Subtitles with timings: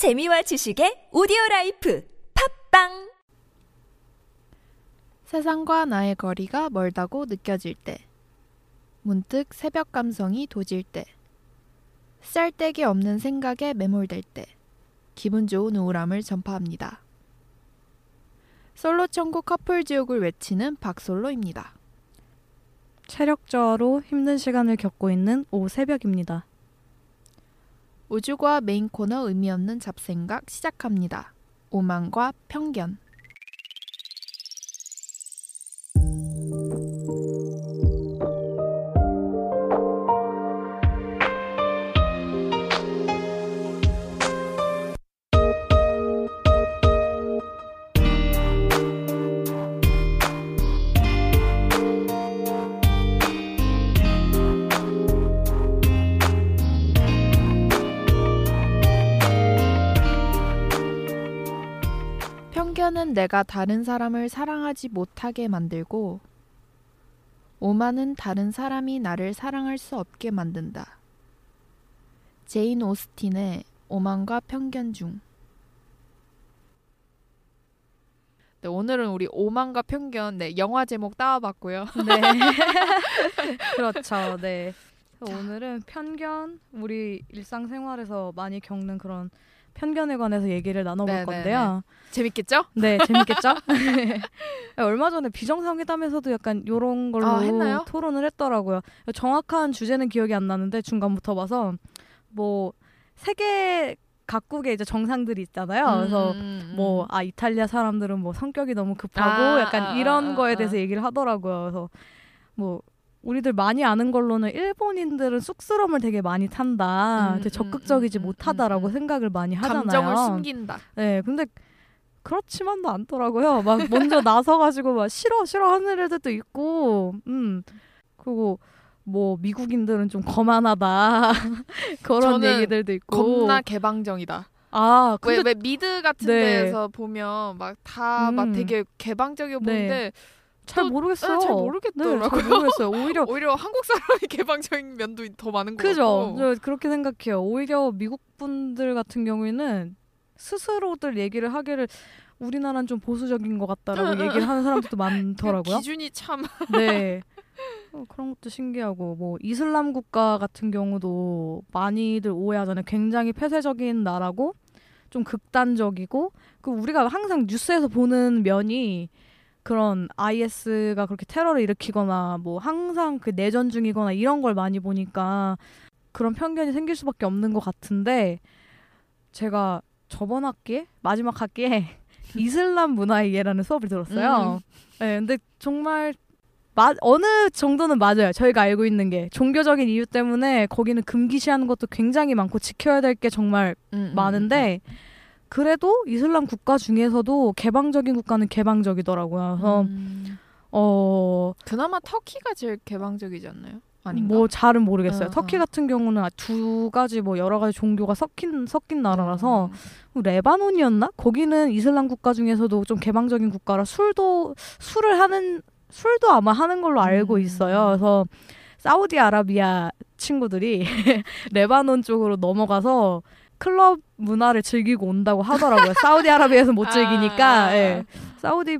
[0.00, 2.02] 재미와 지식의 오디오 life
[2.70, 3.10] 팟빵
[5.26, 7.98] 세상과 나의 거리가 멀다고 느껴질 때,
[9.02, 11.04] 문득 새벽 감성이 도질 때,
[12.22, 14.46] 쓰잘데기 없는 생각에 매몰될 때,
[15.16, 17.02] 기분 좋은 우울함을 전파합니다.
[18.74, 21.74] 솔로 천국 커플 지옥을 외치는 박솔로입니다.
[23.06, 26.46] 체력 저하로 힘든 시간을 겪고 있는 오후 새벽입니다.
[28.10, 31.32] 우주과 메인 코너 의미 없는 잡생각 시작합니다.
[31.70, 32.98] 오만과 편견.
[63.10, 66.20] 편견은 내가 다른 사람을 사랑하지 못하게 만들고,
[67.58, 70.98] 오만은 다른 사람이 나를 사랑할 수 없게 만든다.
[72.46, 75.20] 제인 오스틴의 오만과 편견 중.
[78.62, 81.86] 네, 오늘은 우리 오만과 편견 네, 영화 제목 따와봤고요.
[82.06, 82.20] 네.
[83.76, 84.36] 그렇죠.
[84.40, 84.72] 네.
[85.20, 89.30] 오늘은 편견, 우리 일상생활에서 많이 겪는 그런
[89.80, 91.42] 편견에 관해서 얘기를 나눠볼 네네네.
[91.42, 91.82] 건데요.
[92.10, 92.64] 재밌겠죠?
[92.74, 93.54] 네, 재밌겠죠?
[94.76, 97.84] 얼마 전에 비정상회담에서도 약간 이런 걸로 아?
[97.86, 98.82] 토론을 했더라고요.
[99.14, 101.72] 정확한 주제는 기억이 안 나는데 중간부터 봐서
[102.28, 102.74] 뭐
[103.16, 105.84] 세계 각국의 이제 정상들이 있잖아요.
[105.96, 110.52] 그래서 음, 뭐아 이탈리아 사람들은 뭐 성격이 너무 급하고 아, 약간 아, 이런 아, 거에
[110.52, 110.56] 아.
[110.56, 111.60] 대해서 얘기를 하더라고요.
[111.62, 111.88] 그래서
[112.54, 112.82] 뭐
[113.22, 117.34] 우리들 많이 아는 걸로는 일본인들은 쑥스러움을 되게 많이 탄다.
[117.34, 118.92] 음, 되게 음, 적극적이지 음, 음, 못하다라고 음.
[118.92, 119.82] 생각을 많이 하잖아요.
[119.82, 120.78] 감정을 숨긴다.
[120.94, 121.44] 네, 근데
[122.22, 123.62] 그렇지만도 않더라고요.
[123.62, 127.62] 막 먼저 나서가지고 막 싫어 싫어 하는 애들도 있고, 음
[128.16, 128.58] 그리고
[129.04, 131.32] 뭐 미국인들은 좀 거만하다
[132.02, 133.16] 그런 얘기들도 있고.
[133.16, 134.48] 겁나 개방적이다.
[134.72, 136.40] 아 왜, 근데 왜 미드 같은 네.
[136.40, 138.52] 데에서 보면 막 다막 음.
[138.52, 139.64] 되게 개방적이어 네.
[139.64, 140.12] 보이는데
[140.70, 141.32] 잘 또- 모르겠어요.
[141.34, 142.28] 네, 잘 네, 모르겠더라고요.
[142.40, 142.88] 잘 모르겠어요.
[142.90, 146.02] 오히려 오히려 한국 사람이 개방적인 면도 더 많은 것 그죠.
[146.34, 146.38] 같고.
[146.38, 147.42] 저 그렇게 생각해요.
[147.42, 149.96] 오히려 미국 분들 같은 경우에는
[150.36, 151.88] 스스로들 얘기를 하기를
[152.38, 155.76] 우리나라는 좀 보수적인 것 같다라고 얘기를 하는 사람들도 그 많더라고요.
[155.78, 156.42] 기준이 참
[156.72, 157.20] 네.
[157.92, 162.84] 어, 그런 것도 신기하고 뭐 이슬람 국가 같은 경우도 많이들 오해하잖아요.
[162.86, 164.54] 굉장히 폐쇄적인 나라고
[165.10, 166.32] 좀 극단적이고
[166.62, 169.10] 그 우리가 항상 뉴스에서 보는 면이
[169.70, 175.56] 그런 IS가 그렇게 테러를 일으키거나 뭐 항상 그 내전 중이거나 이런 걸 많이 보니까
[176.10, 178.40] 그런 편견이 생길 수밖에 없는 것 같은데
[179.30, 181.86] 제가 저번 학기에 마지막 학기에
[182.34, 184.60] 이슬람 문화의 예라는 수업을 들었어요.
[184.98, 186.14] 네, 근데 정말
[186.74, 188.32] 마, 어느 정도는 맞아요.
[188.32, 193.30] 저희가 알고 있는 게 종교적인 이유 때문에 거기는 금기시하는 것도 굉장히 많고 지켜야 될 게
[193.30, 194.80] 정말 음, 많은데
[195.50, 199.58] 그래도 이슬람 국가 중에서도 개방적인 국가는 개방적이더라고요.
[199.58, 200.38] 그래서 음.
[200.70, 201.52] 어.
[201.66, 203.80] 그나마 터키가 제일 개방적이지 않나요?
[204.04, 204.32] 아닌가?
[204.32, 205.26] 뭐 잘은 모르겠어요.
[205.26, 205.58] 어, 터키 어.
[205.58, 209.72] 같은 경우는 두 가지 뭐 여러 가지 종교가 섞인 섞인 나라라서 음.
[210.12, 211.10] 뭐 레바논이었나?
[211.16, 217.34] 거기는 이슬람 국가 중에서도 좀 개방적인 국가라 술도 술을 하는 술도 아마 하는 걸로 알고
[217.34, 217.40] 음.
[217.40, 217.86] 있어요.
[217.88, 218.24] 그래서
[218.78, 220.84] 사우디아라비아 친구들이
[221.52, 223.22] 레바논 쪽으로 넘어가서
[223.60, 225.92] 클럽 문화를 즐기고 온다고 하더라고요.
[226.00, 227.64] 사우디아라비아에서 못 즐기니까.
[227.66, 227.76] 아.
[227.76, 228.04] 예.
[228.38, 228.78] 사우디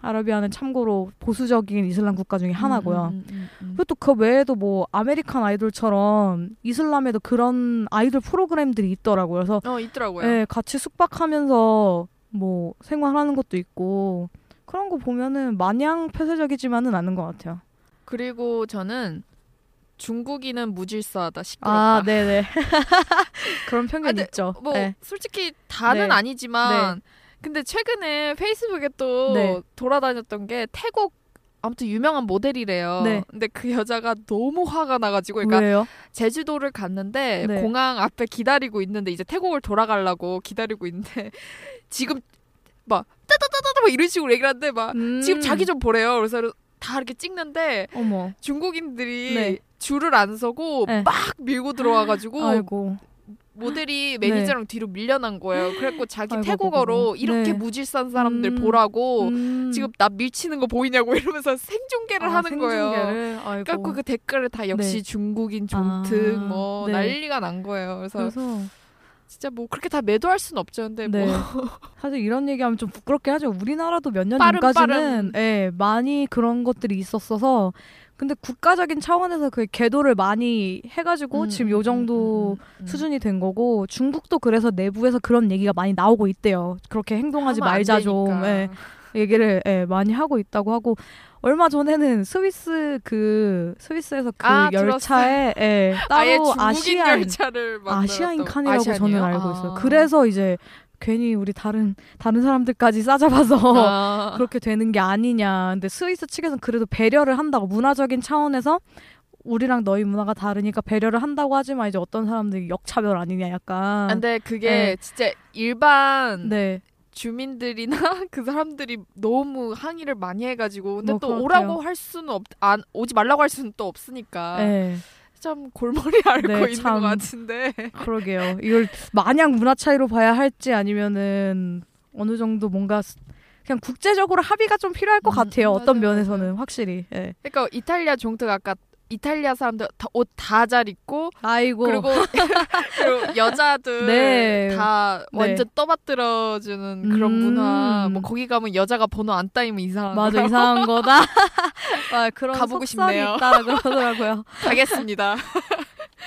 [0.00, 3.10] 아라비아는 참고로 보수적인 이슬람 국가 중에 하나고요.
[3.12, 3.66] 음, 음, 음, 음.
[3.76, 9.40] 그리고 또 그 외에도 뭐 American Idol처럼 이슬람에도 그런 아이돌 프로그램들이 있더라고요.
[9.44, 10.26] 그래서 어 있더라고요.
[10.26, 14.30] 예, 같이 숙박하면서 뭐 생활하는 것도 있고
[14.64, 17.60] 그런 거 보면은 마냥 폐쇄적이지만은 않은 것 같아요.
[18.04, 19.24] 그리고 저는
[20.02, 21.96] 중국인은 무질서하다 시끄럽다.
[21.96, 22.44] 아, 네네.
[23.68, 24.52] 그런 편견 아, 네, 있죠.
[24.60, 24.96] 뭐 네.
[25.00, 26.14] 솔직히 다는 네.
[26.14, 27.00] 아니지만
[27.40, 29.60] 근데 최근에 페이스북에 또 네.
[29.76, 31.14] 돌아다녔던 게 태국
[31.60, 33.02] 아무튼 유명한 모델이래요.
[33.04, 33.22] 네.
[33.28, 35.86] 근데 그 여자가 너무 화가 나가지고 그러니까 왜요?
[36.10, 37.60] 제주도를 갔는데 네.
[37.60, 41.30] 공항 앞에 기다리고 있는데 이제 태국을 돌아가려고 기다리고 있는데
[41.90, 42.20] 지금
[42.86, 45.20] 막 따다다다다 막 이런 식으로 얘기를 하는데 막 음.
[45.20, 46.16] 지금 자기 좀 보래요.
[46.16, 46.52] 그래서
[46.82, 48.32] 다 이렇게 찍는데 어머.
[48.40, 49.58] 중국인들이 네.
[49.78, 51.02] 줄을 안 서고 네.
[51.02, 52.96] 막 밀고 들어와가지고 아이고.
[53.54, 55.72] 모델이 매니저랑 뒤로 밀려난 거예요.
[55.74, 57.16] 그래갖고 자기 아이고, 태국어로 아이고.
[57.16, 57.52] 이렇게 네.
[57.52, 58.54] 무질서한 사람들 음.
[58.56, 59.70] 보라고 음.
[59.72, 62.90] 지금 나 밀치는 거 보이냐고 이러면서 생중계를 아, 하는 거예요.
[62.90, 63.38] 생중계를?
[63.44, 63.64] 아이고.
[63.64, 65.02] 그래갖고 그 댓글을 다 역시 네.
[65.02, 66.92] 중국인 존특 아, 뭐 네.
[66.94, 67.98] 난리가 난 거예요.
[67.98, 68.40] 그래서 그래서
[69.32, 70.82] 진짜 뭐 그렇게 다 매도할 수는 없죠.
[70.82, 71.24] 근데 네.
[71.24, 71.34] 뭐
[71.98, 73.48] 사실 이런 얘기하면 좀 부끄럽게 하죠.
[73.48, 75.32] 우리나라도 몇 년 전까지는.
[75.36, 77.72] 예, 많이 그런 것들이 있었어서
[78.18, 82.86] 근데 국가적인 차원에서 그 계도를 많이 해가지고 음, 지금 음, 요 정도 음, 음, 음.
[82.86, 86.76] 수준이 된 거고 중국도 그래서 내부에서 그런 얘기가 많이 나오고 있대요.
[86.90, 88.28] 그렇게 행동하지 말자 좀.
[88.44, 88.68] 예,
[89.14, 90.96] 얘기를 예, 많이 하고 있다고 하고
[91.42, 97.18] 얼마 전에는 스위스 그 스위스에서 그 아, 열차에 예, 따로 아시아인
[97.84, 98.44] 만들었다고.
[98.44, 99.24] 칸이라고 저는 아시안이에요?
[99.24, 99.52] 알고 아.
[99.52, 99.74] 있어요.
[99.74, 100.56] 그래서 이제
[101.00, 104.34] 괜히 우리 다른 다른 사람들까지 싸잡아서 아.
[104.38, 105.70] 그렇게 되는 게 아니냐.
[105.74, 108.78] 근데 스위스 측에서는 그래도 배려를 한다고 문화적인 차원에서
[109.42, 114.06] 우리랑 너희 문화가 다르니까 배려를 한다고 하지만 이제 어떤 사람들이 역차별 아니냐 약간.
[114.08, 114.96] 근데 그게 네.
[115.00, 116.80] 진짜 일반 네.
[117.12, 117.96] 주민들이나
[118.30, 121.44] 그 사람들이 너무 항의를 많이 해가지고 근데 뭐 또 그렇대요.
[121.44, 124.96] 오라고 할 수는 없, 안 오지 말라고 할 수는 또 없으니까 네.
[125.38, 126.94] 참 골머리 앓고 네, 있는 참.
[126.94, 127.72] 것 같은데
[128.04, 128.58] 그러게요.
[128.62, 131.82] 이걸 마냥 문화 차이로 봐야 할지 아니면은
[132.16, 133.16] 어느 정도 뭔가 스-
[133.66, 135.70] 그냥 국제적으로 합의가 좀 필요할 것 음, 같아요.
[135.70, 137.06] 어떤 맞아요, 면에서는 확실히.
[137.14, 137.34] 예.
[137.42, 138.74] 그러니까 이탈리아 종특 아까
[139.12, 141.84] 이탈리아 사람들 옷 다 잘 입고 아이고.
[141.84, 142.08] 그리고
[142.98, 144.76] 그리고 여자들 네.
[144.76, 145.38] 다 네.
[145.38, 147.38] 완전 떠받들어 주는 그런 음.
[147.38, 150.46] 문화 뭐 거기 가면 여자가 번호 안 따이면 이상한 맞아 거라고.
[150.48, 151.20] 이상한 거다.
[152.12, 153.34] 아, 그런 가보고 싶네요.
[153.36, 154.44] 있다 그러더라고요.
[154.64, 155.36] 가겠습니다.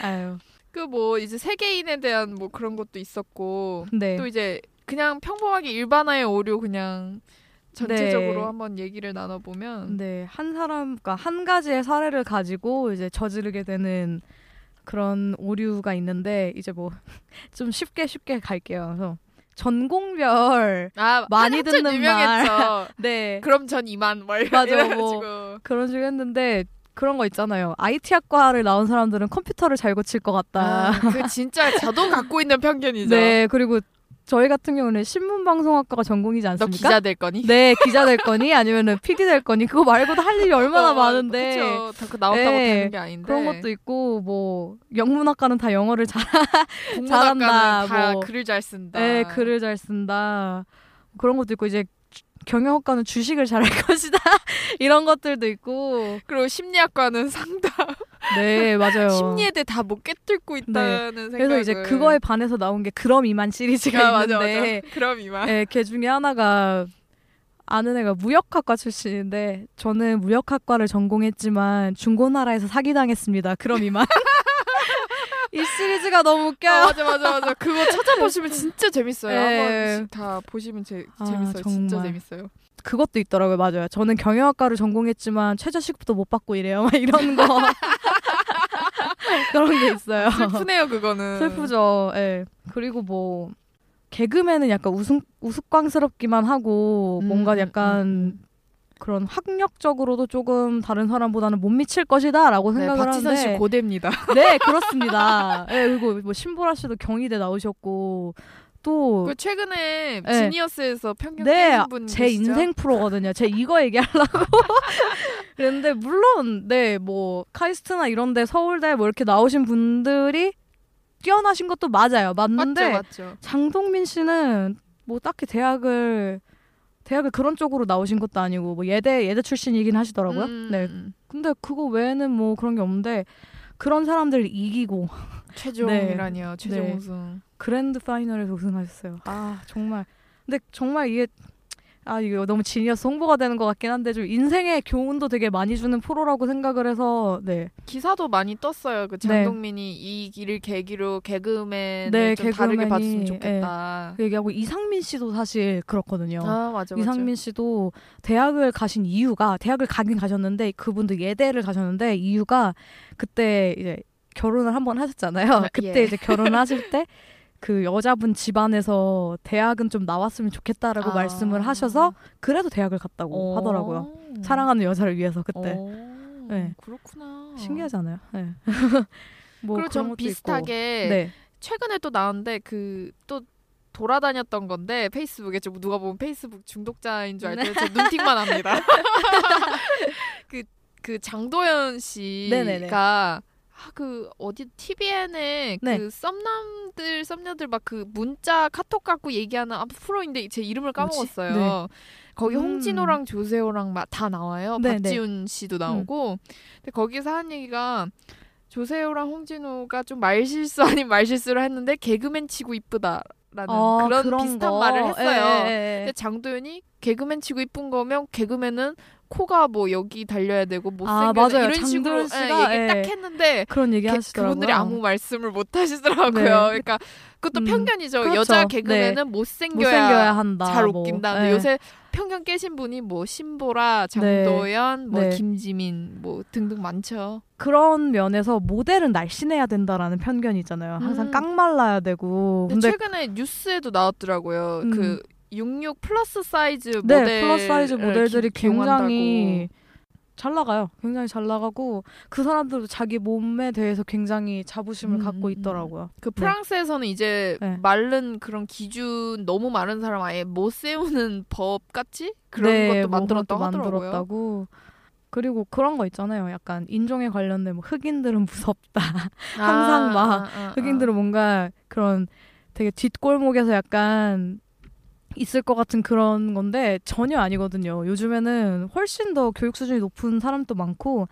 [0.02, 0.38] 아유.
[0.72, 4.18] 그 뭐 이제 세계인에 대한 뭐 그런 것도 있었고 네.
[4.18, 7.22] 또 이제 그냥 평범하게 일반화의 오류 그냥
[7.76, 8.46] 전체적으로 네.
[8.46, 14.22] 한번 얘기를 나눠보면 네, 한 사람, 그러니까 한 가지의 사례를 가지고 이제 저지르게 되는
[14.84, 16.90] 그런 오류가 있는데 이제 뭐
[17.54, 18.96] 좀 쉽게 쉽게 갈게요.
[18.96, 19.18] 그래서
[19.56, 22.88] 전공별 아 많이 듣는 유명했죠.
[22.98, 27.76] 네 그럼 전 이만 말 맞아, 이래가지고 그런 식으로 했는데 그런 거 있잖아요.
[27.78, 30.88] IT 학과를 나온 사람들은 컴퓨터를 잘 고칠 것 같다.
[30.88, 33.10] 아, 그 진짜 저도 갖고 있는 편견이죠.
[33.14, 33.80] 네, 그리고
[34.26, 36.76] 저희 같은 경우는 신문방송학과가 전공이지 너 않습니까?
[36.76, 37.44] 기자 될 거니?
[37.46, 41.56] 네, 기자 될 거니 아니면은 PD 될 거니 그거 말고도 할 일이 얼마나 어, 많은데
[41.92, 42.08] 그쵸.
[42.08, 46.24] 다 나온다고 네, 되는 게 아닌데 그런 것도 있고 뭐 영문학과는 다 영어를 잘,
[47.08, 48.20] 잘한다, 다 뭐.
[48.22, 49.00] 글을 잘 쓴다.
[49.00, 50.66] 네, 글을 잘 쓴다
[51.18, 54.18] 그런 것도 있고 이제 주- 경영학과는 주식을 잘할 것이다
[54.80, 57.72] 이런 것들도 있고 그리고 심리학과는 상담
[58.34, 59.10] 네 맞아요.
[59.10, 61.38] 심리에 대해 다못 꿰뚫고 있다는 생각.
[61.38, 64.94] 그래서 이제 그거에 반해서 나온 게 그럼 이만 시리즈가 아, 맞아 있는데 맞아.
[64.94, 65.46] 그럼 이만.
[65.48, 66.86] 네, 걔 중에 하나가
[67.68, 73.56] 아는 애가 무역학과 출신인데 저는 무역학과를 전공했지만 중고나라에서 사기당했습니다.
[73.56, 74.06] 그럼 이만.
[75.52, 76.72] 이 시리즈가 너무 웃겨요.
[76.72, 77.54] 아, 맞아 맞아 맞아.
[77.54, 79.34] 그거 찾아보시면 진짜 재밌어요.
[79.40, 79.58] 네.
[79.58, 81.64] 한 번씩 다 보시면 제, 아, 재밌어요.
[81.64, 82.04] 진짜 정말.
[82.08, 82.50] 재밌어요.
[82.86, 83.58] 그것도 있더라고요.
[83.58, 83.88] 맞아요.
[83.88, 86.84] 저는 경영학과를 전공했지만 최저시급도 못 받고 이래요.
[86.84, 87.44] 막 이런 거.
[89.52, 90.30] 그런 게 있어요.
[90.30, 91.40] 슬프네요 그거는.
[91.40, 92.12] 슬프죠.
[92.16, 92.46] 예.
[92.72, 93.50] 그리고 뭐
[94.12, 98.40] 개그맨은 약간 우승 우스꽝스럽기만 하고 음, 뭔가 음, 약간 음,
[99.00, 104.12] 그런 학력적으로도 조금 다른 사람보다는 못 미칠 것이다라고 네, 생각을 박지선 씨 하는데 고대입니다.
[104.36, 105.66] 네 그렇습니다.
[105.72, 108.36] 예, 그리고 뭐 신보라 씨도 경희대 나오셨고
[108.86, 110.34] 또 그 최근에 네.
[110.34, 112.44] 지니어스에서 평균 네, 깨신 분제 계시죠?
[112.44, 113.34] 인생 프로거든요.
[113.34, 114.28] 제 이거 얘기하려고.
[115.58, 120.54] 그랬는데 물론 네 뭐 카이스트나 이런데 서울대 뭐 이렇게 나오신 분들이
[121.24, 122.34] 뛰어나신 것도 맞아요.
[122.36, 123.38] 맞는데 맞죠 맞죠.
[123.40, 126.40] 장동민 씨는 뭐 딱히 대학을
[127.04, 130.44] 대학을 그런 쪽으로 나오신 것도 아니고 뭐 예대 예대 출신이긴 하시더라고요.
[130.46, 130.86] 음, 네.
[130.86, 131.14] 음.
[131.28, 133.26] 근데 그거 외에는 뭐 그런 게 없는데
[133.78, 135.10] 그런 사람들 이기고
[135.56, 136.56] 최종이라니요.
[136.58, 136.94] 최종 네.
[136.94, 137.42] 우승.
[137.58, 139.20] 그랜드 파이널에서 우승하셨어요.
[139.26, 140.06] 아 정말.
[140.46, 141.28] 근데 정말 이게
[142.08, 146.00] 아 이거 너무 지니어스 홍보가 되는 것 같긴 한데 좀 인생의 교훈도 되게 많이 주는
[146.00, 147.70] 프로라고 생각을 해서 네.
[147.88, 149.08] 기사도 많이 떴어요.
[149.08, 149.28] 그 네.
[149.28, 154.14] 장동민이 이 길을 계기로 개그맨을 네, 좀 다르게 개그맨이, 봤으면 좋겠다.
[154.18, 156.42] 그 얘기하고 이상민 씨도 사실 그렇거든요.
[156.42, 156.96] 아 맞아 맞아.
[156.98, 162.76] 이상민 씨도 대학을 가신 이유가 대학을 가긴 가셨는데 그분도 예대를 가셨는데 이유가
[163.18, 163.98] 그때 이제
[164.36, 165.52] 결혼을 한 번 하셨잖아요.
[165.52, 166.04] 아, 그때 예.
[166.04, 167.08] 이제 결혼을 하실 때
[167.60, 171.14] 그 여자분 집안에서 대학은 좀 나왔으면 좋겠다라고 아.
[171.14, 174.14] 말씀을 하셔서 그래도 대학을 갔다고 하더라고요.
[174.42, 175.90] 사랑하는 여자를 위해서 그때 오,
[176.48, 176.74] 네.
[176.78, 177.56] 그렇구나.
[177.58, 178.20] 신기하잖아요.
[178.32, 178.54] 네.
[179.62, 181.08] 뭐 그리고 좀 비슷하게.
[181.10, 181.32] 네.
[181.60, 183.42] 최근에 또 나왔는데 그 또
[183.96, 188.76] 돌아다녔던 건데 페이스북에 좀 누가 보면 페이스북 중독자인 줄 알때 저 눈팅만 합니다.
[190.50, 190.64] 그,
[191.02, 192.00] 그 장도연
[192.50, 192.88] 네네네.
[193.78, 195.98] 아, 그 어디 TVN에 네.
[195.98, 200.94] 그 썸남들 썸녀들 막 그 문자 카톡 갖고 얘기하는 아, 프로인데 제 이름을?
[200.94, 201.88] 까먹었어요.
[202.36, 202.62] 거기 음.
[202.62, 204.78] 홍진호랑 조세호랑 막 다 나와요.
[204.82, 205.02] 네, 네.
[205.02, 206.38] 박지훈 씨도 나오고.
[206.78, 208.08] 근데 거기서 한 얘기가
[208.70, 213.24] 조세호랑 홍진호가 좀 말실수 아닌 말실수를 했는데 개그맨 치고 이쁘다
[213.56, 214.80] 라는 아, 그런, 비슷한 거.
[214.80, 215.64] 말을 했어요.
[215.66, 215.98] 예, 예, 예.
[216.06, 218.96] 근데 장도연이 개그맨 치고 이쁜 거면 개그맨은
[219.28, 221.70] 코가 뭐 여기 달려야 되고 아, 못생겨야 맞아요.
[221.72, 223.04] 이런 식으로 예, 얘기 딱 예.
[223.08, 224.50] 했는데 그런 얘기 개- 하시더라고요.
[224.52, 226.44] 그분들이 아무 말씀을 못 하시더라고요.
[226.44, 226.50] 네.
[226.68, 227.00] 그러니까
[227.40, 228.22] 그것도 음, 편견이죠.
[228.22, 228.40] 그렇죠.
[228.40, 230.66] 여자 개그맨은 못생겨야, 못생겨야 한다.
[230.66, 231.02] 잘 뭐.
[231.02, 231.48] 웃긴다.
[231.48, 231.52] 예.
[231.54, 231.80] 요새
[232.16, 235.30] 편견 깨신 분이 뭐 신보라, 장도연, 뭐 네.
[235.32, 237.42] 김지민 뭐 등등 많죠.
[237.58, 240.94] 그런 면에서 모델은 날씬해야 된다라는 편견이 있잖아요.
[241.02, 241.32] 항상 음.
[241.32, 242.68] 깡말라야 되고.
[242.70, 244.82] 근데, 근데 최근에 뉴스에도 나왔더라고요.
[244.86, 245.20] 음.
[245.52, 249.68] 그66 플러스 사이즈 네, 모델 플러스 사이즈 모델들이 굉장히
[250.36, 250.90] 잘 나가요.
[251.02, 256.10] 굉장히 잘 나가고 그 사람들도 자기 몸에 대해서 굉장히 자부심을 음, 갖고 음, 있더라고요.
[256.20, 256.36] 그 네.
[256.36, 257.78] 프랑스에서는 이제 네.
[257.82, 263.20] 마른 그런 기준 너무 마른 사람 아예 못 세우는 법 같이 그런 네, 것도 뭐
[263.20, 264.00] 만들었다고 것도 하더라고요.
[264.00, 264.68] 만들었다고.
[265.30, 266.50] 그리고 그런 거 있잖아요.
[266.50, 269.02] 약간 인종에 관련된 뭐 흑인들은 무섭다.
[269.58, 270.74] 항상 막 아, 아, 아.
[270.76, 272.28] 흑인들은 뭔가 그런
[272.74, 274.60] 되게 뒷골목에서 약간
[275.36, 278.08] 있을 것 같은 그런 건데 전혀 아니거든요.
[278.08, 281.28] 요즘에는 훨씬 더 교육 수준이 높은 사람도 많고 야,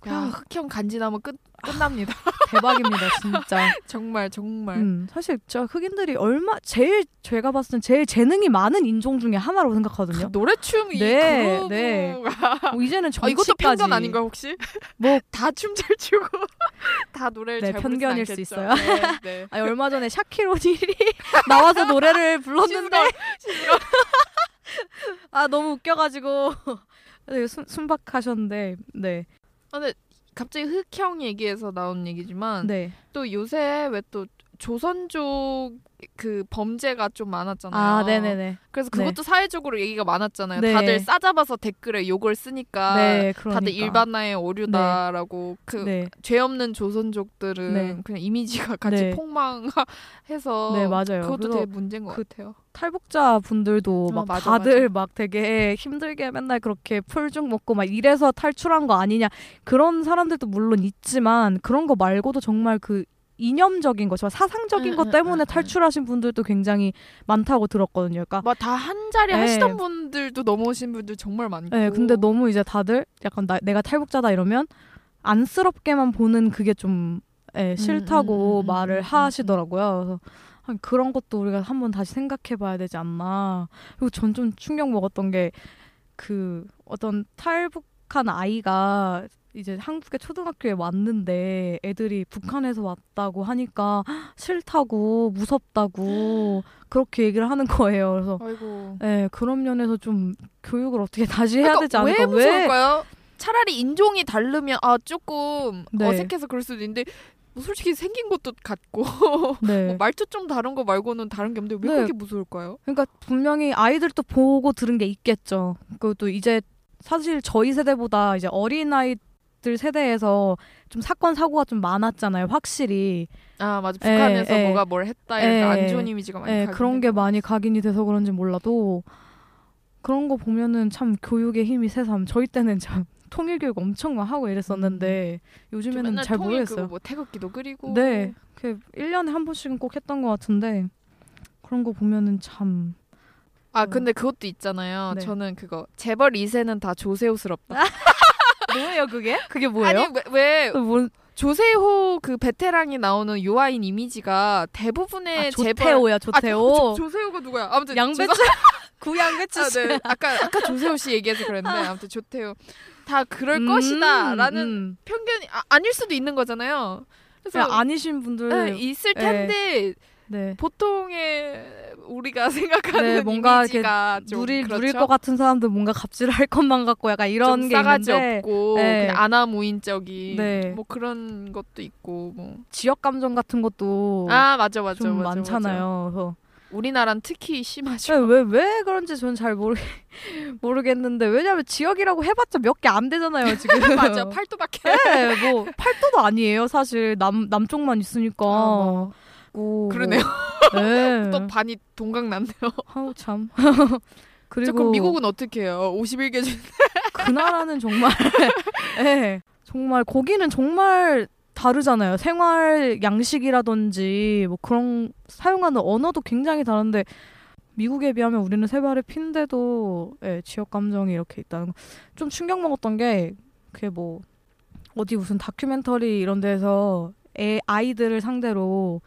[0.00, 2.14] 그냥 흑형 간지나면 끝 끝납니다.
[2.50, 3.72] 대박입니다, 진짜.
[3.86, 4.76] 정말 정말.
[4.76, 9.74] 음, 사실 저 흑인들이 얼마 제일 제가 봤을 땐 제일 재능이 많은 인종 중에 하나라고
[9.74, 10.28] 생각하거든요.
[10.30, 12.14] 노래춤 이 네, 그루브가 네.
[12.72, 14.56] 뭐 이제는 아, 정치까지 이것도 편견 아닌가 혹시?
[14.96, 16.26] 뭐 다 춤 잘 추고
[17.12, 18.40] 다 노래를 네, 잘 편견일 수.
[18.40, 18.74] 있어요.
[18.74, 19.46] 네, 네.
[19.50, 20.94] 아니, 얼마 전에 샤킬 오닐이
[21.48, 22.96] 나와서 노래를 불렀는데
[25.30, 26.54] 아 너무 웃겨가지고
[27.26, 29.26] 네, 순, 순박하셨는데 네
[29.72, 29.94] 아, 근데
[30.34, 32.92] 갑자기 흑형 얘기에서 나온 얘기지만 네.
[33.12, 34.26] 또 요새 왜 또
[34.58, 35.78] 조선족
[36.16, 37.80] 그 범죄가 좀 많았잖아요.
[37.80, 38.98] 아 네네네 그래서 네.
[38.98, 40.60] 그것도 사회적으로 얘기가 많았잖아요.
[40.60, 40.72] 네.
[40.72, 46.08] 다들 싸잡아서 댓글에 욕을 쓰니까 네 그러니까 다들 일반화의 오류다라고 그 네.
[46.22, 47.96] 죄 없는 조선족들은 네.
[48.04, 49.10] 그냥 이미지가 같이 네.
[49.10, 51.22] 폭망해서 네, 맞아요.
[51.22, 52.54] 그것도 되게 문제인 것 그 같아요.
[52.72, 58.32] 탈북자 분들도 어, 막 맞아, 다들 막 되게 힘들게 맨날 그렇게 풀죽 먹고 막 이래서
[58.32, 59.28] 탈출한 거 아니냐
[59.62, 63.04] 그런 사람들도 물론 있지만 그런 거 말고도 정말 그
[63.36, 65.44] 이념적인 거, 정말 사상적인 응, 것 응, 때문에 응, 응.
[65.46, 66.92] 탈출하신 분들도 굉장히
[67.26, 68.24] 많다고 들었거든요.
[68.24, 69.38] 그러니까 뭐다한 자리 네.
[69.40, 71.76] 하시던 분들도 넘어오신 분들 정말 많고.
[71.76, 74.66] 네, 근데 너무 이제 다들 약간 나, 내가 탈북자다 이러면
[75.22, 77.20] 안쓰럽게만 보는 그게 좀
[77.56, 80.00] 예, 싫다고 음, 음, 음, 말을 음, 음, 하시더라고요.
[80.04, 80.20] 그래서
[80.62, 83.68] 한 그런 것도 우리가 한번 다시 생각해봐야 되지 않나.
[83.96, 85.50] 그리고 전 좀 충격 먹었던 게
[86.16, 94.02] 그 어떤 탈북한 아이가 이제 한국의 초등학교에 왔는데 애들이 북한에서 왔다고 하니까
[94.36, 98.12] 싫다고 무섭다고 그렇게 얘기를 하는 거예요.
[98.12, 98.96] 그래서 아이고.
[99.00, 100.34] 네, 그런 면에서 좀
[100.64, 102.20] 교육을 어떻게 다시 해야 그러니까 되지 않을까?
[102.22, 103.04] 왜 무서울까요?
[103.38, 106.06] 차라리 인종이 다르면 아 조금 네.
[106.06, 107.04] 어색해서 그럴 수도 있는데
[107.52, 109.04] 뭐 솔직히 생긴 것도 같고
[109.62, 109.86] 네.
[109.86, 111.96] 뭐 말투 좀 다른 거 말고는 다른 게 없는데 왜 네.
[111.98, 112.78] 그렇게 무서울까요?
[112.82, 115.76] 그러니까 분명히 아이들도 보고 들은 게 있겠죠.
[116.00, 116.60] 그것도 이제
[117.00, 119.14] 사실 저희 세대보다 이제 어린 아이
[119.64, 120.58] 들 세대에서
[120.90, 122.48] 좀 사건 사고가 좀 많았잖아요.
[122.50, 123.28] 확실히.
[123.58, 124.64] 아 맞아 에, 북한에서 에.
[124.66, 125.62] 뭐가 뭘 했다 이런 에.
[125.62, 129.02] 안 좋은 이미지가 많이 예, 각인된 그런 게것 많이 각인이 돼서 그런지 몰라도
[130.02, 132.26] 그런 거 보면은 참 교육의 힘이 새삼.
[132.26, 135.40] 저희 때는 참 통일 교육 엄청 하고 이랬었는데
[135.70, 136.86] 좀 요즘에는 잘 모르겠어요.
[136.86, 138.34] 뭐 태극기도 그리고 네.
[138.54, 140.86] 그 1년에 한 번씩은 꼭 했던 것 같은데
[141.62, 145.14] 그런 거 보면은 참아 근데 그것도 있잖아요.
[145.14, 145.22] 네.
[145.22, 147.76] 저는 그거 재벌 2세는 다 조세호스럽다.
[148.78, 149.38] 뭐예요 그게?
[149.48, 150.00] 그게 뭐예요?
[150.00, 156.18] 아니 왜, 왜그 뭔, 조세호 그 베테랑이 나오는 유아인 이미지가 대부분의 아, 재벌 조태호야 아,
[156.18, 156.94] 조태호.
[156.96, 157.68] 조, 조세호가 누구야?
[157.72, 158.32] 아무튼 양배추
[159.00, 159.98] 구양배추 아, 네.
[160.04, 162.54] 아까 아까 조세호 씨 얘기해서 그랬는데 아무튼 조태호
[163.04, 164.96] 다 그럴 음, 것이다라는 음.
[165.04, 167.04] 편견이 아, 아닐 수도 있는 거잖아요.
[167.42, 169.94] 그래서 그냥 아니신 분들 네, 있을 텐데 네.
[170.56, 171.64] 보통의
[172.06, 174.80] 우리가 생각하는 네, 뭔가 이렇게 이미지가 좀 누릴 그렇죠?
[174.80, 179.06] 누릴 것 같은 사람들 뭔가 갑질할 것만 같고 약간 이런 좀게 싸가지 있는데 없고 네.
[179.06, 180.72] 그냥 아나무인적인 네.
[180.76, 182.56] 뭐 그런 것도 있고 뭐.
[182.70, 186.10] 지역 감정 같은 것도 아 맞아 맞아 좀 맞아, 많잖아요.
[186.12, 186.36] 그래서.
[186.70, 188.14] 우리나라는 특히 심하죠.
[188.24, 189.76] 왜왜 그런지 저는 잘 모르
[190.60, 193.78] 모르겠는데 왜냐면 지역이라고 해봤자 몇 개 안 되잖아요 지금.
[193.96, 194.80] 맞아 팔도밖에.
[195.04, 198.44] 네, 뭐 팔도도 아니에요 사실 남 남쪽만 있으니까.
[198.44, 199.12] 아, 뭐.
[199.54, 200.20] 고, 그러네요.
[200.74, 201.30] 네.
[201.30, 202.52] 또 반이 동강 났네요.
[202.86, 203.48] 아우 참.
[204.48, 205.92] 그리고 그리고 미국은 어떻게 해요?
[205.96, 206.58] 51개 중
[207.14, 208.10] 그 나라는 정말
[209.00, 209.40] 예.
[209.62, 212.16] 정말 거기는 정말 다르잖아요.
[212.16, 217.04] 생활 양식이라든지 뭐 그런 사용하는 언어도 굉장히 다른데
[217.74, 221.72] 미국에 비하면 우리는 세 발의 핀데도 예, 지역 감정이 이렇게 있다는 거.
[222.16, 223.32] 좀 충격 먹었던 게
[223.72, 224.20] 그게 뭐
[224.96, 229.00] 어디 무슨 다큐멘터리 이런 데서 애 아이들을 상대로 뭐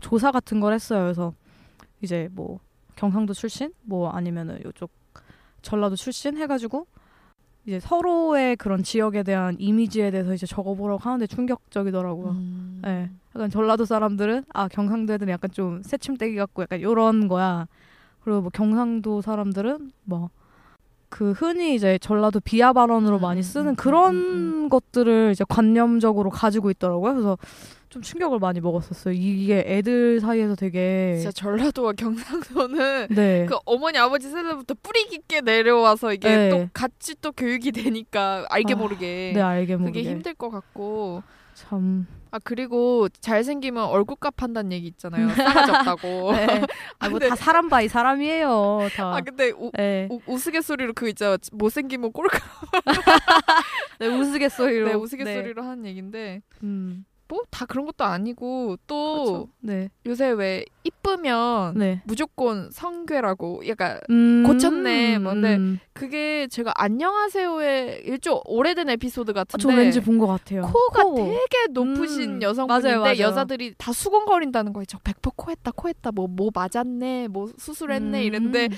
[0.00, 1.02] 조사 같은 걸 했어요.
[1.02, 1.32] 그래서
[2.00, 2.60] 이제 뭐
[2.96, 4.90] 경상도 출신 뭐 아니면은 요쪽
[5.62, 6.86] 전라도 출신 해가지고
[7.66, 12.30] 이제 서로의 그런 지역에 대한 이미지에 대해서 이제 적어보라고 하는데 충격적이더라고요.
[12.30, 12.80] 음.
[12.82, 13.10] 네.
[13.34, 17.66] 약간 전라도 사람들은 아 경상도 애들은 약간 좀 새침대기 같고 약간 요런 거야.
[18.22, 20.30] 그리고 뭐 경상도 사람들은 뭐
[21.08, 25.44] 그 흔히 이제 전라도 비하 발언으로 음, 많이 음, 쓰는 음, 그런 음, 것들을 이제
[25.48, 27.12] 관념적으로 가지고 있더라고요.
[27.14, 27.38] 그래서
[27.90, 29.14] 좀 충격을 많이 먹었었어요.
[29.14, 33.46] 이게 애들 사이에서 되게 진짜 전라도와 경상도는 네.
[33.48, 36.48] 그 어머니 아버지 세대부터 뿌리 깊게 내려와서 이게 네.
[36.50, 41.22] 또 같이 또 교육이 되니까 알게 아, 모르게 네 알게 모르게 그게 힘들 것 같고
[41.54, 46.60] 참 아 그리고 잘생기면 얼굴값 한다는 얘기 있잖아요 싸가지 없다고 네.
[46.98, 48.80] 아, 뭐 근데- 다 사람 by 사람이에요.
[48.94, 49.16] 다.
[49.16, 50.08] 아 근데 우, 네.
[50.10, 52.42] 우, 우스갯소리로 그 있잖아 못생기면 꼴값
[54.00, 54.88] 네, 우스갯소리로.
[54.88, 57.06] 네, 우스갯소리로 하는 얘긴데 음.
[57.28, 59.48] 뭐 다 그런 것도 아니고 또 그렇죠.
[59.60, 59.90] 네.
[60.06, 62.00] 요새 왜 이쁘면 네.
[62.04, 64.42] 무조건 성괴라고 약간 음.
[64.46, 65.78] 고쳤네, 뭐, 근데 음.
[65.92, 70.62] 그게 제가 안녕하세요의 일조 오래된 에피소드 아, 같은데 저 왠지 본 것 같아요.
[70.62, 71.16] 코가 코.
[71.16, 73.18] 되게 높으신 음, 여성분인데 맞아요, 맞아요.
[73.18, 74.84] 여자들이 다 수근거린다는 거예요.
[74.86, 78.24] 저100% 코했다, 코했다, 뭐, 뭐 맞았네, 뭐 수술했네 음.
[78.24, 78.68] 이랬는데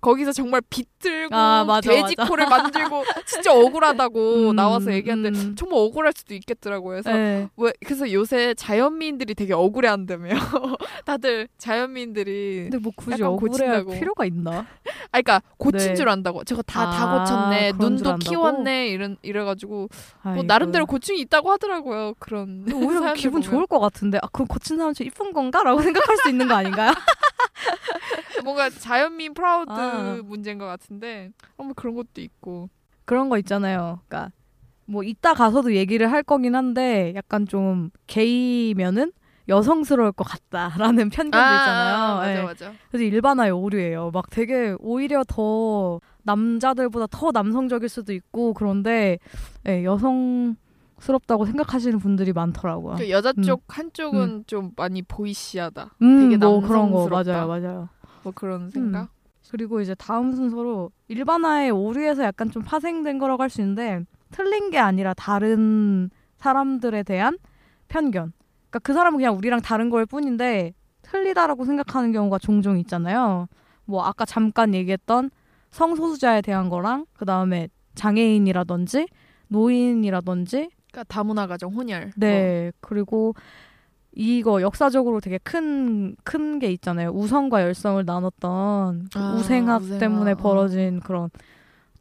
[0.00, 2.28] 거기서 정말 비틀고 아, 맞아, 돼지 맞아.
[2.28, 4.18] 코를 만들고 진짜 억울하다고
[4.50, 5.56] 음, 나와서 얘기하는데 음.
[5.56, 7.00] 정말 억울할 수도 있겠더라고요.
[7.02, 7.48] 그래서 네.
[7.56, 10.30] 왜 그래서 요새 자연미인들이 되게 억울해한다며.
[11.04, 13.84] 다들 자연미인들이 근데 뭐 굳이 억울해할.
[13.86, 14.60] 필요가 있나?
[15.10, 15.94] 아 그러니까 고친 네.
[15.94, 16.44] 줄 안다고.
[16.44, 17.72] 저거 다다 아, 고쳤네.
[17.72, 18.18] 그런 줄 눈도?
[18.30, 18.88] 키웠네.
[18.88, 19.88] 이런 이래가지고 뭐
[20.22, 20.42] 아이고.
[20.44, 22.14] 나름대로 고충이 있다고 하더라고요.
[22.20, 23.42] 그런 오히려 기분 보면.
[23.42, 26.92] 좋을 것 같은데 아 그럼 고친 사람 좀 이쁜 건가?라고 생각할 수 있는 거 아닌가요?
[28.44, 30.20] 뭔가 자연미인 proud 아.
[30.24, 32.70] 문제인 것 같은데 어, 뭐 그런 것도 있고.
[33.04, 34.00] 그런 거 있잖아요.
[34.06, 34.30] 그러니까
[34.84, 39.12] 뭐 이따 가서도 얘기를 할 거긴 한데 약간 좀 게이면은
[39.48, 42.16] 여성스러울 것 같다라는 편견도 있잖아요.
[42.16, 42.42] 맞아 예.
[42.42, 42.72] 맞아.
[42.90, 44.10] 그래서 일반화의 오류예요.
[44.12, 49.18] 막 되게 오히려 더 남자들보다 더 남성적일 수도 있고 그런데
[49.66, 50.56] 예, 여성
[50.98, 52.96] 스럽다고 생각하시는 분들이 많더라고요.
[52.96, 53.42] 그 여자 음.
[53.42, 55.94] 쪽 한쪽은 좀 많이 보이시하다.
[56.02, 57.46] 음, 되게 뭐 그런 거 남성스럽다.
[57.46, 57.88] 맞아요, 맞아요.
[58.24, 59.08] 뭐 그런 생각.
[59.50, 64.76] 그리고 이제 다음 순서로 일반화의 오류에서 약간 좀 파생된 거라고 할 수 있는데 틀린 게
[64.78, 67.38] 아니라 다른 사람들에 대한
[67.88, 68.32] 편견.
[68.70, 73.46] 그러니까 그 사람은 그냥 우리랑 다른 걸 뿐인데 틀리다라고 생각하는 경우가 종종 있잖아요.
[73.84, 75.30] 뭐 아까 잠깐 얘기했던
[75.70, 79.08] 성소수자에 대한 거랑 그 다음에 장애인이라든지
[79.48, 82.12] 노인이라든지 그러니까 다문화 가정 혼혈.
[82.16, 83.34] 네 그리고
[84.12, 87.10] 이거 역사적으로 되게 큰 큰 게 있잖아요.
[87.10, 90.00] 우성과 열성을 나눴던 그 아, 우생학 우생학.
[90.00, 90.36] 때문에 어.
[90.36, 91.30] 벌어진 그런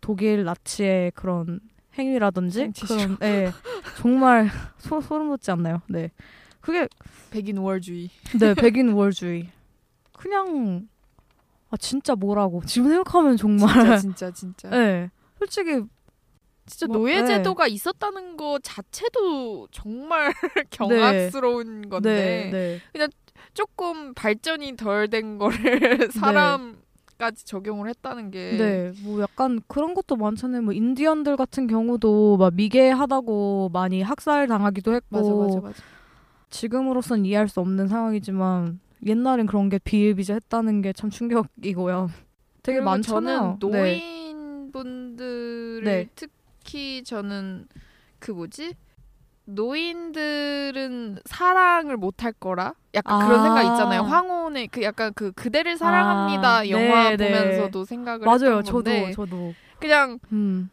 [0.01, 1.59] 독일 나치의 그런
[1.97, 2.71] 행위라든지.
[2.87, 3.51] 그런 네
[3.97, 5.81] 정말 소, 소름 돋지 않나요?
[5.87, 6.11] 네
[6.67, 6.87] 그게 뭐
[7.31, 8.09] 백인 우월주의.
[8.37, 9.47] 네 백인 우월주의
[10.11, 10.89] 그냥
[11.69, 14.69] 아 진짜 뭐라고 지금 생각하면 정말 진짜 진짜 진짜.
[14.69, 15.85] 네 솔직히
[16.65, 20.33] 진짜 뭐, 노예제도가 있었다는 거 자체도 정말
[20.69, 23.07] 경악스러운 건데 네, 네.
[23.53, 30.63] 조금 발전이 덜 된 거를 사람까지 적용을 했다는 게 네, 뭐 약간 그런 것도 많잖아요.
[30.63, 35.96] 뭐 인디언들 같은 경우도 막 미개하다고 많이 학살 당하기도 했고 맞아 맞아 맞아.
[36.49, 42.09] 지금으로선 이해할 수 없는 상황이지만 옛날엔 그런 게 비일비재했다는 게 참 충격이고요.
[42.63, 43.57] 되게 많잖아요.
[43.59, 44.01] 저는 네.
[44.73, 46.09] 노인분들을 네.
[46.15, 47.67] 특히 저는
[48.19, 48.73] 그 뭐지
[49.45, 53.43] 노인들은 사랑을 못할 거라 약간 그런 아.
[53.43, 54.01] 생각 있잖아요.
[54.01, 57.25] 황혼의 그 약간 그 그대를 사랑합니다 아, 영화 네, 네.
[57.31, 58.61] 보면서도 생각을 맞아요.
[58.63, 60.69] 저도 저도 그냥 음,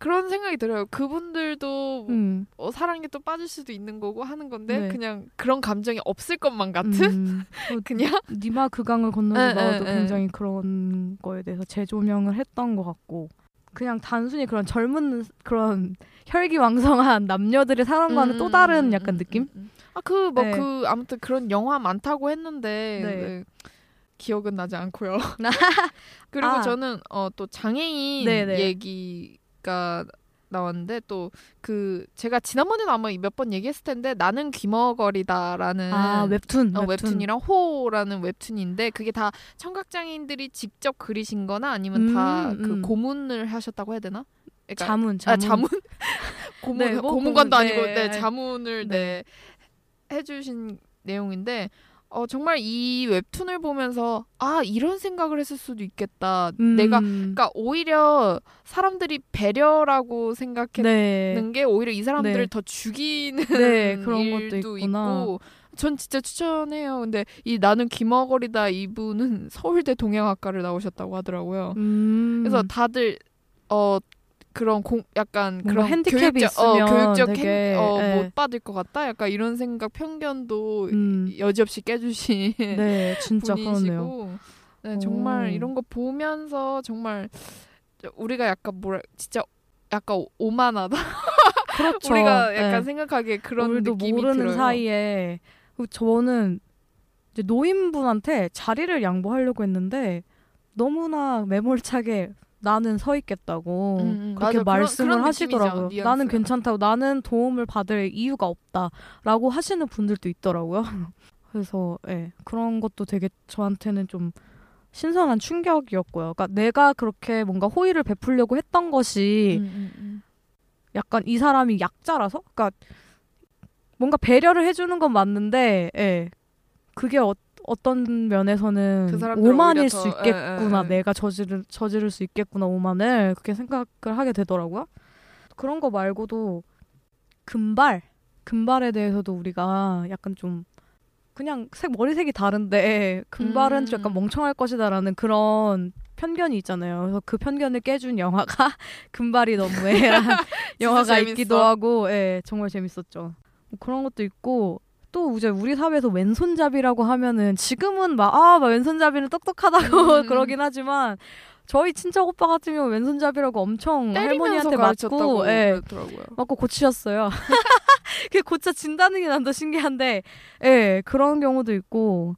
[0.00, 0.86] 그런 생각이 들어요.
[0.86, 4.88] 그분들도 음, 어, 사랑에 또 빠질 수도 있는 거고 하는 건데 네.
[4.88, 9.78] 그냥 그런 감정이 없을 것만 같은 음, 어, 그냥 니마 그강을 에, 에.
[9.84, 13.28] 굉장히 그런 거에 대해서 재조명을 했던 것 같고
[13.74, 15.94] 그냥 단순히 그런 젊은 그런
[16.26, 19.48] 혈기왕성한 남녀들의 사랑과는 또 다른 약간 느낌?
[19.92, 20.88] 아 그 뭐그 네.
[20.88, 23.16] 아무튼 그런 영화 많다고 했는데 네.
[23.16, 23.44] 네.
[24.16, 25.18] 기억은 나지 않고요.
[26.30, 26.62] 그리고 아.
[26.62, 28.60] 저는 어 또 장애인 네네.
[28.60, 30.04] 얘기 가
[30.48, 36.80] 나왔는데 또 그 제가 지난번에도 아마 몇 번 얘기했을 텐데 나는 귀머거리다라는 아 웹툰, 어,
[36.86, 37.08] 웹툰.
[37.10, 42.82] 웹툰 이랑 호라는 웹툰인데 그게 다 청각장애인들이 직접 그리신거나 아니면 음, 다그 음.
[42.82, 44.24] 고문을 하셨다고 해야 되나?
[44.66, 45.68] 그러니까 자문, 아 자문.
[45.68, 45.68] 자문
[46.62, 47.94] 고문 네, 뭐 고문관도 고문, 아니고 네.
[47.94, 49.24] 네, 자문을 네.
[50.08, 50.16] 네.
[50.16, 51.70] 해주신 내용인데
[52.10, 56.50] 어, 정말 이 웹툰을 보면서 아 이런 생각을 했을 수도 있겠다.
[56.58, 61.52] 음, 내가 그러니까 오히려 사람들이 배려라고 생각했는 네.
[61.52, 62.46] 게 오히려 이 사람들을 네.
[62.48, 65.20] 더 죽이는 네, 그런 것도 일도 있구나.
[65.22, 65.40] 있고
[65.76, 66.98] 전 진짜 추천해요.
[67.00, 71.74] 근데 이 나는 김어걸이다 이분은 서울대 동양학과를 나오셨다고 하더라고요.
[71.76, 72.40] 음.
[72.42, 73.18] 그래서 다들
[73.68, 73.98] 어
[74.52, 78.16] 그런 공 약간 그런 핸디캡이 교육적, 있으면 어, 교육적 되게, 핸, 어, 예.
[78.22, 79.06] 못 받을 것 같다.
[79.08, 81.32] 약간 이런 생각 편견도 음.
[81.38, 83.54] 여지없이 깨주신 네, 진짜.
[83.54, 84.30] 분이시고
[84.82, 85.48] 네, 정말 오.
[85.48, 87.28] 이런 거 보면서 정말
[88.16, 89.42] 우리가 약간 뭐라 진짜
[89.92, 90.96] 약간 오- 오만하다.
[91.76, 92.12] 그렇죠.
[92.12, 92.82] 우리가 약간 네.
[92.82, 94.54] 생각하기에 그런 느낌이 모르는 들어요.
[94.56, 95.40] 사이에
[95.76, 96.60] 그 저는
[97.32, 100.22] 이제 노인분한테 자리를 양보하려고 했는데
[100.72, 102.30] 너무나 매몰차게
[102.60, 104.64] 나는 서 있겠다고 음, 음, 그렇게 맞아.
[104.64, 105.82] 그런- 말씀을 그런 하시더라고요.
[105.84, 106.28] 느낌이죠, 나는.
[106.28, 110.82] 괜찮다고 나는 도움을 받을 이유가 없다라고 하시는 분들도 있더라고요.
[111.52, 114.30] 그래서 예, 그런 것도 되게 저한테는 좀
[114.92, 116.34] 신선한 충격이었고요.
[116.34, 120.22] 그러니까 내가 그렇게 뭔가 호의를 베풀려고 했던 것이 음, 음, 음.
[120.94, 122.70] 약간 이 사람이 약자라서 그러니까
[123.98, 126.30] 뭔가 배려를 해주는 건 맞는데 예.
[126.94, 127.34] 그게 어,
[127.70, 130.88] 어떤 면에서는 그 오만일 수 더- 있겠구나 예, 예, 예.
[130.88, 134.86] 내가 저지를 저지를 수 있겠구나 오만을 그렇게 생각을 하게 되더라고요
[135.56, 136.64] 그런 거 말고도
[137.44, 138.02] 금발
[138.44, 140.64] 금발에 대해서도 우리가 약간 좀
[141.34, 144.14] 그냥 색 머리색이 다른데 금발은 좀 약간 음.
[144.14, 147.00] 멍청할 것이다라는 그런 편견이 있잖아요.
[147.02, 148.44] 그래서 그 편견을 깨준 영화가
[149.12, 150.28] 금발이 너무해라는
[150.82, 151.30] 영화가 재밌어.
[151.30, 153.34] 있기도 하고, 예, 정말 재밌었죠.
[153.68, 159.28] 뭐 그런 것도 있고 또 이제 우리 사회에서 왼손잡이라고 하면은 지금은 막 아, 막 왼손잡이는
[159.28, 160.26] 똑똑하다고 음.
[160.28, 161.16] 그러긴 하지만
[161.66, 166.24] 저희 친척 오빠 같은 경우 왼손잡이라고 엄청 할머니한테 맞고, 예, 그러더라고요.
[166.36, 167.30] 맞고 고치셨어요.
[168.24, 170.22] 그게 고쳐진다는 게 난 더 신기한데,
[170.64, 172.34] 예, 그런 경우도 있고.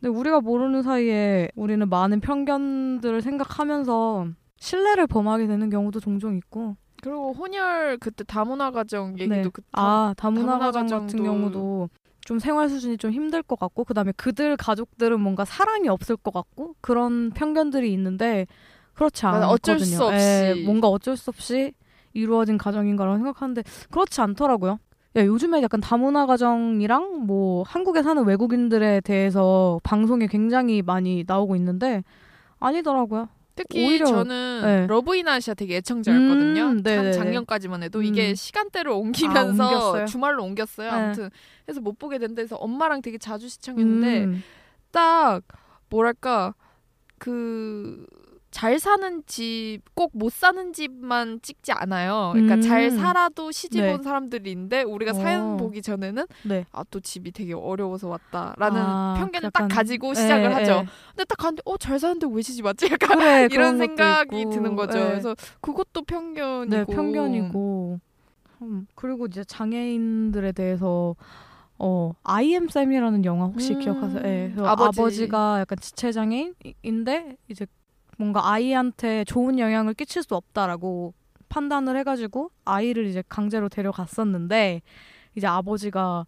[0.00, 4.28] 근데 우리가 모르는 사이에 우리는 많은 편견들을 생각하면서
[4.58, 6.76] 신뢰를 범하게 되는 경우도 종종 있고.
[7.02, 9.42] 그리고 혼혈 그때 다문화 가정 얘기도 네.
[9.52, 11.88] 그 아, 다문화 다문화 가정 같은 경우도
[12.28, 16.30] 좀 생활 수준이 좀 힘들 것 같고, 그 다음에 그들 가족들은 뭔가 사랑이 없을 것
[16.30, 18.46] 같고, 그런 편견들이 있는데,
[18.92, 19.48] 그렇지 않거든요.
[19.50, 20.26] 어쩔 수 없이.
[20.26, 21.72] 예, 뭔가 어쩔 수 없이
[22.12, 24.78] 이루어진 가정인가라고 생각하는데, 그렇지 않더라고요.
[25.16, 32.04] 야, 요즘에 약간 다문화 가정이랑 뭐 한국에 사는 외국인들에 대해서 방송에 굉장히 많이 나오고 있는데,
[32.58, 33.30] 아니더라고요.
[33.58, 34.86] 특히 오히려- 저는 네.
[34.86, 36.62] 러브이나시아 되게 애청자였거든요.
[36.62, 37.12] 음, 네네네.
[37.12, 38.04] 참 작년까지만 해도 음.
[38.04, 40.06] 이게 시간대를 아, 옮기면서 옮겼어요?
[40.06, 40.90] 주말로 옮겼어요.
[40.90, 40.96] 네.
[40.96, 41.30] 아무튼
[41.66, 44.42] 그래서 못 보게 된다 해서 엄마랑 되게 자주 시청했는데 음,
[44.90, 45.42] 딱
[45.90, 46.54] 뭐랄까
[47.18, 48.06] 그
[48.50, 52.30] 잘 사는 집 꼭 못 사는 집만 찍지 않아요.
[52.32, 52.60] 그러니까 음.
[52.62, 53.92] 잘 살아도 시집 네.
[53.92, 55.56] 온 사람들인데 우리가 사연 어.
[55.58, 56.64] 보기 전에는 네.
[56.72, 60.72] 아또 집이 되게 어려워서 왔다라는 아, 편견을 딱 가지고 시작을 예, 하죠.
[60.72, 60.86] 예.
[61.10, 62.86] 근데 딱 갔는데 어 잘 사는데 왜 시집 왔지?
[62.90, 64.50] 약간 그래, 이런 생각이 있고.
[64.50, 64.98] 드는 거죠.
[64.98, 65.04] 예.
[65.08, 66.74] 그래서 그것도 편견이고.
[66.74, 68.00] 네, 편견이고.
[68.62, 71.14] 음, 그리고 이제 장애인들에 대해서
[71.78, 74.22] 어, I am Sam이라는 영화 혹시 음, 기억하세요?
[74.24, 74.52] 예.
[74.54, 75.00] 그래서 아버지.
[75.00, 77.66] 아버지 가 약간 지체 장애인인데 이제
[78.18, 81.14] 뭔가 아이한테 좋은 영향을 끼칠 수 없다라고
[81.48, 84.82] 판단을 해가지고 아이를 이제 강제로 데려갔었는데
[85.36, 86.26] 이제 아버지가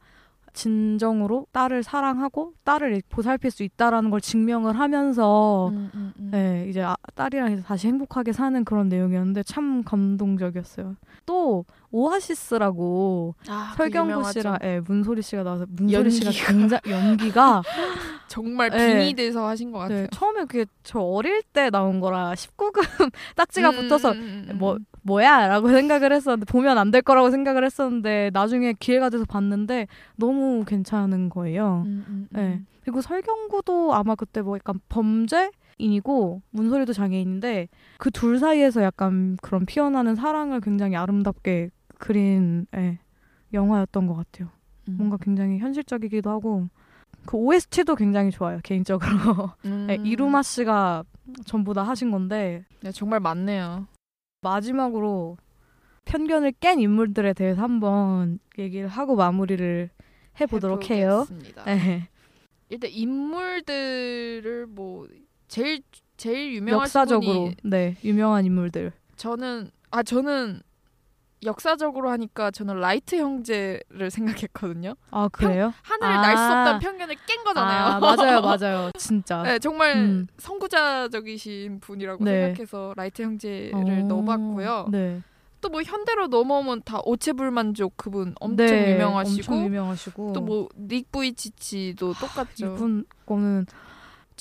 [0.52, 6.28] 진정으로 딸을 사랑하고 딸을 보살필 수 있다라는 걸 증명을 하면서 음, 음, 음.
[6.32, 10.96] 네, 이제 아- 딸이랑 다시 행복하게 사는 그런 내용이었는데 참 감동적이었어요.
[11.26, 14.32] 또 오아시스라고 아, 그 설경구.
[14.32, 16.46] 씨랑 예, 문소리 씨가 나와서 문소리 씨가 연기가.
[16.52, 17.62] 굉장히 연기가
[18.28, 18.98] 정말 네.
[19.00, 20.02] 빙이 돼서 하신 것 같아요.
[20.02, 22.80] 네, 처음에 그게 저 어릴 때 나온 거라 19금
[23.36, 24.58] 딱지가 음, 붙어서 음, 음, 음.
[24.58, 30.64] 뭐 뭐야라고 생각을 했었는데 보면 안 될 거라고 생각을 했었는데 나중에 기회가 돼서 봤는데 너무
[30.66, 31.84] 괜찮은 거예요.
[31.86, 32.28] 음, 음, 음.
[32.30, 32.60] 네.
[32.82, 39.64] 그리고 설경구도 아마 그때 뭐 약간 범죄 인이고 문소리도 장애인인데 그 둘 사이에서 약간 그런
[39.66, 42.98] 피어나는 사랑을 굉장히 아름답게 그린 예,
[43.52, 44.48] 영화였던 것 같아요.
[44.88, 44.96] 음.
[44.96, 46.68] 뭔가 굉장히 현실적이기도 하고
[47.26, 49.52] 그 OST도 굉장히 좋아요 개인적으로.
[49.66, 49.86] 음.
[49.90, 51.04] 예, 이루마 씨가
[51.44, 53.86] 전부 다 하신 건데 네, 정말 많네요.
[54.40, 55.36] 마지막으로
[56.06, 59.90] 편견을 깬 인물들에 대해서 한번 얘기를 하고 마무리를
[60.40, 61.26] 해보도록 해요.
[61.30, 61.64] 해보겠습니다.
[61.68, 62.08] 예.
[62.70, 65.06] 일단 인물들을 뭐
[65.48, 65.82] 제일
[66.16, 68.92] 제일 유명한 역사적으로 분이 네 유명한 인물들.
[69.16, 70.62] 저는 아 저는
[71.44, 74.94] 역사적으로 하니까 저는 라이트 형제를 생각했거든요.
[75.10, 75.72] 아 그래요?
[75.82, 76.20] 하늘을 아.
[76.20, 77.84] 날수 없다는 편견을 깬 거잖아요.
[77.84, 79.42] 아, 맞아요, 맞아요, 진짜.
[79.42, 80.26] 네, 정말 음.
[80.38, 82.46] 선구자적이신 분이라고 네.
[82.46, 84.88] 생각해서 라이트 형제를 어, 넣어봤고요.
[84.90, 85.22] 네.
[85.60, 92.74] 또뭐 현대로 넘어오면 다 오체불만족 그분 엄청 네, 유명하시고 유명하시고 또뭐 닉 부이치치도 똑같죠.
[92.74, 93.66] 이분 거는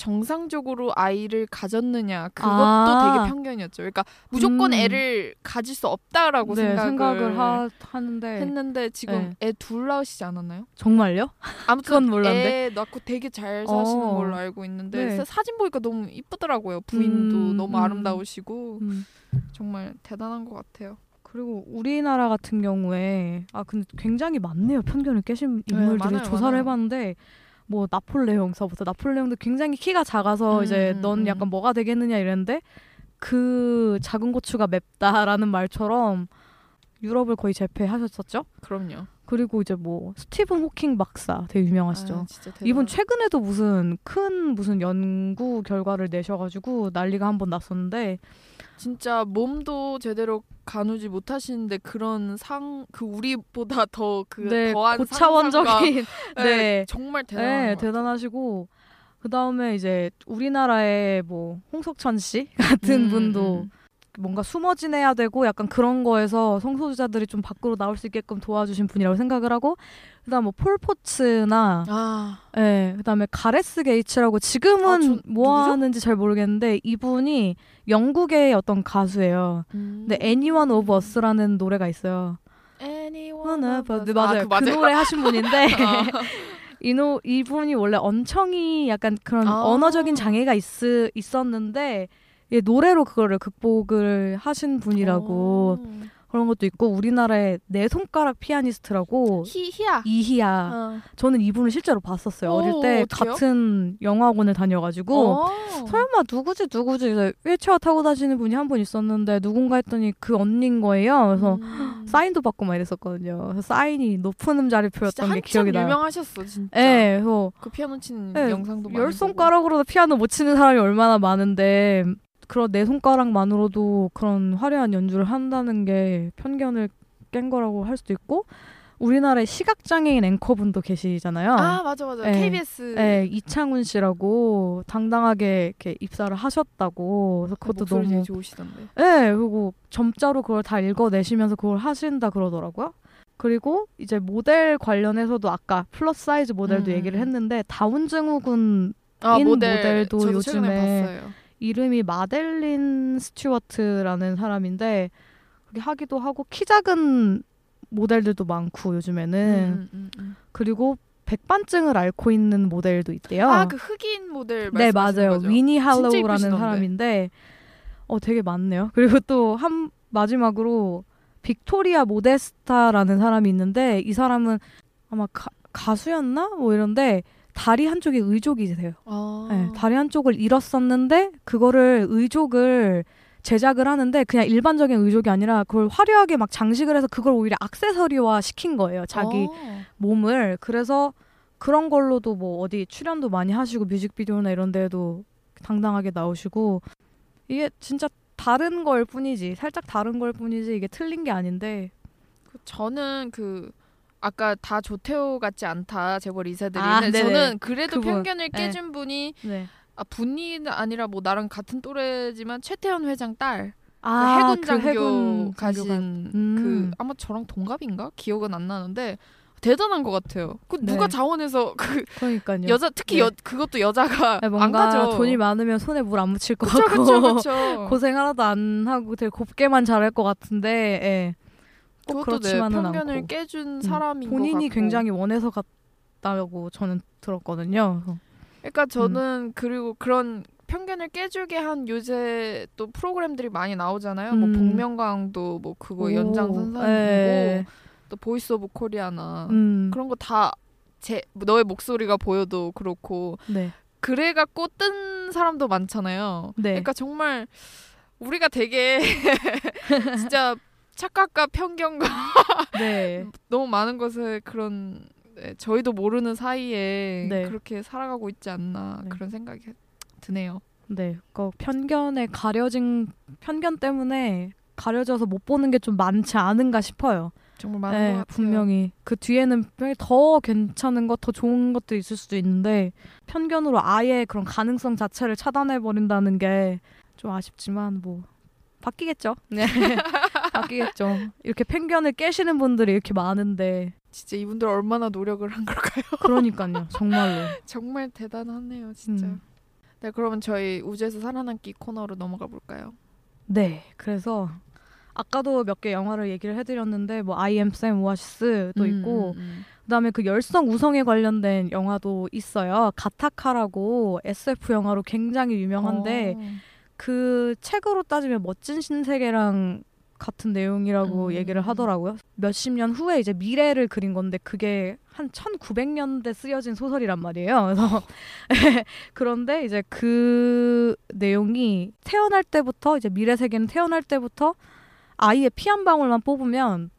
[0.00, 3.18] 정상적으로 아이를 가졌느냐 그것도 아.
[3.18, 3.82] 되게 편견이었죠.
[3.82, 4.78] 그러니까 무조건 음.
[4.78, 10.64] 애를 가질 수 없다라고 네, 생각을, 생각을 하, 하는데 했는데 지금 애둘 낳으시지 않았나요?
[10.74, 11.28] 정말요?
[11.66, 12.64] 아무튼 몰랐는데.
[12.64, 14.14] 애 낳고 되게 잘 사시는 어.
[14.14, 15.16] 걸로 알고 있는데 네.
[15.18, 16.80] 사- 사진 보니까 너무 이쁘더라고요.
[16.82, 17.82] 부인도 음, 너무 음.
[17.82, 19.04] 아름다우시고 음.
[19.52, 20.96] 정말 대단한 것 같아요.
[21.22, 26.60] 그리고 우리나라 같은 경우에 아 근데 굉장히 많네요 편견을 깨신 네, 많아요, 조사를 많아요.
[26.60, 27.16] 해봤는데
[27.70, 31.26] 뭐 나폴레옹서부터 나폴레옹도 굉장히 키가 작아서 음, 이제 음, 넌 음.
[31.28, 32.62] 약간 뭐가 되겠느냐 이랬는데
[33.20, 36.26] 그 작은 고추가 맵다라는 말처럼
[37.00, 38.44] 유럽을 거의 제패하셨었죠.
[38.60, 39.06] 그럼요.
[39.24, 42.14] 그리고 이제 뭐 스티븐 호킹 박사 되게 유명하시죠.
[42.14, 42.50] 아.
[42.64, 48.18] 이분 최근에도 무슨 큰 무슨 연구 결과를 내셔가지고 난리가 한 번 났었는데
[48.84, 55.70] 진짜 몸도 제대로 가누지 못하시는데 그런 상 그 우리보다 더그네 더한 고차원적인
[56.04, 56.06] 상상과-
[56.44, 57.74] 네 정말 대단한 네.
[57.76, 58.68] 대단하시고
[59.20, 63.70] 그 다음에 이제 우리나라의 뭐 홍석천 씨 같은 음, 분도 음.
[64.18, 69.16] 뭔가 숨어 지내야 되고 약간 그런 거에서 성소수자들이 좀 밖으로 나올 수 있게끔 도와주신 분이라고
[69.16, 69.76] 생각을 하고
[70.24, 75.72] 그다음 뭐 폴포츠나 아 예, 그다음에 가레스 게이츠라고 지금은 아, 저- 뭐 누구죠?
[75.72, 77.56] 하는지 잘 모르겠는데 이분이
[77.88, 79.64] 영국의 어떤 가수예요.
[79.74, 80.06] 음.
[80.08, 82.38] 근데 Anyone of Us라는 노래가 있어요.
[82.82, 84.04] Anyone 네, of us.
[84.04, 84.40] 네, 맞아요.
[84.50, 85.48] 아, 그, 그 노래 하신 분인데
[85.84, 86.04] 아.
[86.82, 89.62] 이노 이분이 원래 언청이 약간 그런 아.
[89.64, 90.64] 언어적인 장애가 있,
[91.14, 92.08] 있었는데
[92.52, 96.10] 예, 노래로 그거를 극복을 하신 분이라고 어.
[96.30, 100.02] 그런 것도 있고 우리나라의 네 손가락 피아니스트라고 히히야.
[100.04, 100.98] 이희야 어.
[101.16, 103.32] 저는 이분을 실제로 봤었어요 오, 어릴 때 어떡해요?
[103.34, 105.48] 같은 영화학원을 다녀가지고 어.
[105.88, 110.80] 설마 누구지 누구지 이제 휠체어 타고 다니는 분이 한 분 있었는데 누군가 했더니 그 언니인
[110.80, 112.04] 거예요 그래서 음.
[112.06, 116.68] 사인도 받고 막 이랬었거든요 그래서 사인이 높은 음자리표였던 게 기억이 나요 유명하셨어 진짜.
[116.78, 119.12] 네, 그래서 그 피아노 치는 네, 영상도 열.
[119.12, 122.04] 손가락으로도 피아노 못 치는 사람이 얼마나 많은데
[122.50, 126.88] 그런 네 손가락만으로도 그런 화려한 연주를 한다는 게 편견을
[127.30, 128.44] 깬 거라고 할 수도 있고
[128.98, 131.52] 우리나라에 시각장애인 앵커분도 계시잖아요.
[131.52, 132.24] 아 맞아 맞아.
[132.24, 132.32] 네.
[132.32, 132.94] KBS.
[132.96, 137.42] 네, 이창훈 씨라고 당당하게 이렇게 입사를 하셨다고.
[137.42, 138.88] 그래서 그것도 목소리 너무 좋으시던데.
[138.96, 142.92] 네, 그리고 점자로 그걸 다 읽어내시면서 그걸 하신다 그러더라고요.
[143.36, 146.96] 그리고 이제 모델 관련해서도 아까 플러스 사이즈 모델도 음.
[146.96, 151.40] 얘기를 했는데 다운 증후군 아인 모델 모델도 요즘에 봤어요.
[151.60, 155.10] 이름이 마델린 스튜어트라는 사람인데
[155.66, 157.42] 그게 하기도 하고 키 작은
[157.90, 159.38] 모델들도 많고 요즘에는
[159.72, 160.36] 음, 음, 음.
[160.52, 160.96] 그리고
[161.26, 163.48] 백반증을 앓고 있는 모델도 있대요.
[163.48, 165.30] 아 그 흑인 모델 네 맞아요.
[165.30, 165.48] 거죠?
[165.48, 166.50] 위니 할로우라는.
[166.50, 167.30] 사람인데
[168.08, 168.90] 어 되게 많네요.
[168.94, 171.04] 그리고 또 한 마지막으로
[171.42, 174.58] 빅토리아 모데스타라는 사람이 있는데 이 사람은
[175.10, 177.22] 아마 가, 가수였나 뭐 이런데
[177.54, 178.92] 다리 한쪽이 의족이세요.
[179.04, 179.48] 아.
[179.50, 183.04] 네, 다리 한쪽을 잃었었는데 그거를 의족을
[183.42, 188.76] 제작을 하는데 그냥 일반적인 의족이 아니라 그걸 화려하게 막 장식을 해서 그걸 오히려 액세서리화 시킨
[188.76, 189.06] 거예요.
[189.06, 189.80] 자기 어.
[189.96, 191.12] 몸을 그래서
[191.58, 195.24] 그런 걸로도 뭐 어디 출연도 많이 하시고 뮤직비디오나 이런 데도
[195.62, 196.82] 당당하게 나오시고
[197.48, 201.90] 이게 진짜 다른 걸 뿐이지 살짝 다른 걸 뿐이지 이게 틀린 게 아닌데
[202.50, 203.70] 그 저는 그
[204.20, 207.24] 아까 다 조태호 같지 않다 재벌 이세들이 아, 는 네네.
[207.24, 208.14] 저는 그래도 그분.
[208.22, 208.58] 편견을 네.
[208.66, 209.66] 깨준 분이 네.
[209.96, 214.88] 아 분이 아니라 뭐 나랑 같은 또래지만 최태원 회장 딸 아, 그 해군 그 장교
[214.88, 215.98] 해군 가진 장교가.
[216.34, 216.56] 음.
[216.56, 219.18] 그 아마 저랑 동갑인가 기억은 안 나는데
[219.60, 220.54] 대단한 것 같아요.
[220.68, 220.92] 그 네.
[220.92, 222.62] 누가 자원해서 그 그러니까요.
[222.68, 223.22] 여자 특히 네.
[223.22, 225.16] 여, 그것도 여자가 네, 안 가죠.
[225.18, 227.86] 돈이 많으면 손에 물 안 묻힐 것 그쵸 같고 그쵸 그쵸.
[227.90, 230.68] 고생 하나도 안 하고 되게 곱게만 잘할 것 같은데
[231.02, 231.34] 예.
[232.12, 234.68] 꼭 그것도 네, 그렇지만은 편견을 않고 깨준 사람인 것 본인이.
[234.68, 238.02] 굉장히 원해서 갔다고 저는 들었거든요.
[238.04, 238.18] 그래서
[238.60, 238.88] 그러니까 음.
[238.88, 244.32] 저는 그리고 그런 편견을 깨주게 한 요새 또 프로그램들이 많이 나오잖아요.
[244.32, 244.38] 음.
[244.40, 247.66] 뭐 복면가왕도 뭐 그거 오, 연장선상이고 예.
[248.08, 250.52] 또 Voice of Korea나 음, 그런 거 다
[251.00, 253.72] 제 너의 목소리가 보여도 그렇고 네.
[254.00, 256.52] 그래 갖고 뜬 사람도 많잖아요.
[256.56, 256.70] 네.
[256.72, 257.46] 그러니까 정말
[258.18, 259.00] 우리가 되게
[260.18, 260.54] 진짜
[261.00, 262.06] 착각과 편견과
[262.78, 263.24] 네.
[263.48, 267.44] 너무 많은 것을 그런 네, 저희도 모르는 사이에 네.
[267.48, 269.08] 그렇게 살아가고 있지 않나 네.
[269.08, 269.62] 그런 생각이
[270.20, 270.60] 드네요.
[270.88, 271.16] 네.
[271.32, 273.08] 그 편견에 가려진
[273.40, 277.32] 편견 때문에 가려져서 못 보는 게 좀 많지 않은가 싶어요.
[277.56, 278.24] 정말 많은 네, 것 같아요.
[278.34, 282.92] 분명히 그 뒤에는 분명히 더 괜찮은 것, 더 좋은 것도 있을 수도 있는데
[283.26, 286.80] 편견으로 아예 그런 가능성 자체를 차단해 버린다는 게
[287.16, 288.22] 좀 아쉽지만 뭐
[288.80, 289.36] 바뀌겠죠.
[289.50, 289.66] 네,
[290.62, 291.16] 바뀌겠죠.
[291.44, 296.04] 이렇게 편견을 깨시는 분들이 이렇게 많은데 진짜 이분들 얼마나 노력을 한 걸까요?
[296.20, 296.86] 그러니까요.
[296.88, 297.46] 정말로.
[297.64, 299.26] 정말 대단하네요, 진짜.
[299.26, 299.40] 음.
[300.00, 302.92] 네, 그러면 저희 우주에서 살아남기 코너로 넘어가 볼까요?
[303.46, 303.82] 네.
[303.96, 304.48] 그래서
[305.14, 309.64] 아까도 몇 개 영화를 얘기를 해드렸는데 뭐 I Am Sam 오아시스도 있고 음, 음.
[309.84, 312.92] 그다음에 그 열성 우성에 관련된 영화도 있어요.
[312.96, 316.40] 가타카라고 SF 영화로 굉장히 유명한데 어.
[316.96, 319.82] 그 책으로 따지면 멋진 신세계랑
[320.20, 321.32] 같은 내용이라고 음.
[321.32, 322.16] 얘기를 하더라고요.
[322.36, 327.62] 몇십 년 후에 이제 미래를 그린 건데 그게 한 1900년대 쓰여진 소설이란 말이에요.
[327.74, 328.02] 그래서
[329.14, 334.54] 그런데 이제 그 내용이 태어날 때부터 이제 미래 세계는 태어날 때부터
[335.16, 336.90] 아이의 피 한 방울만 뽑으면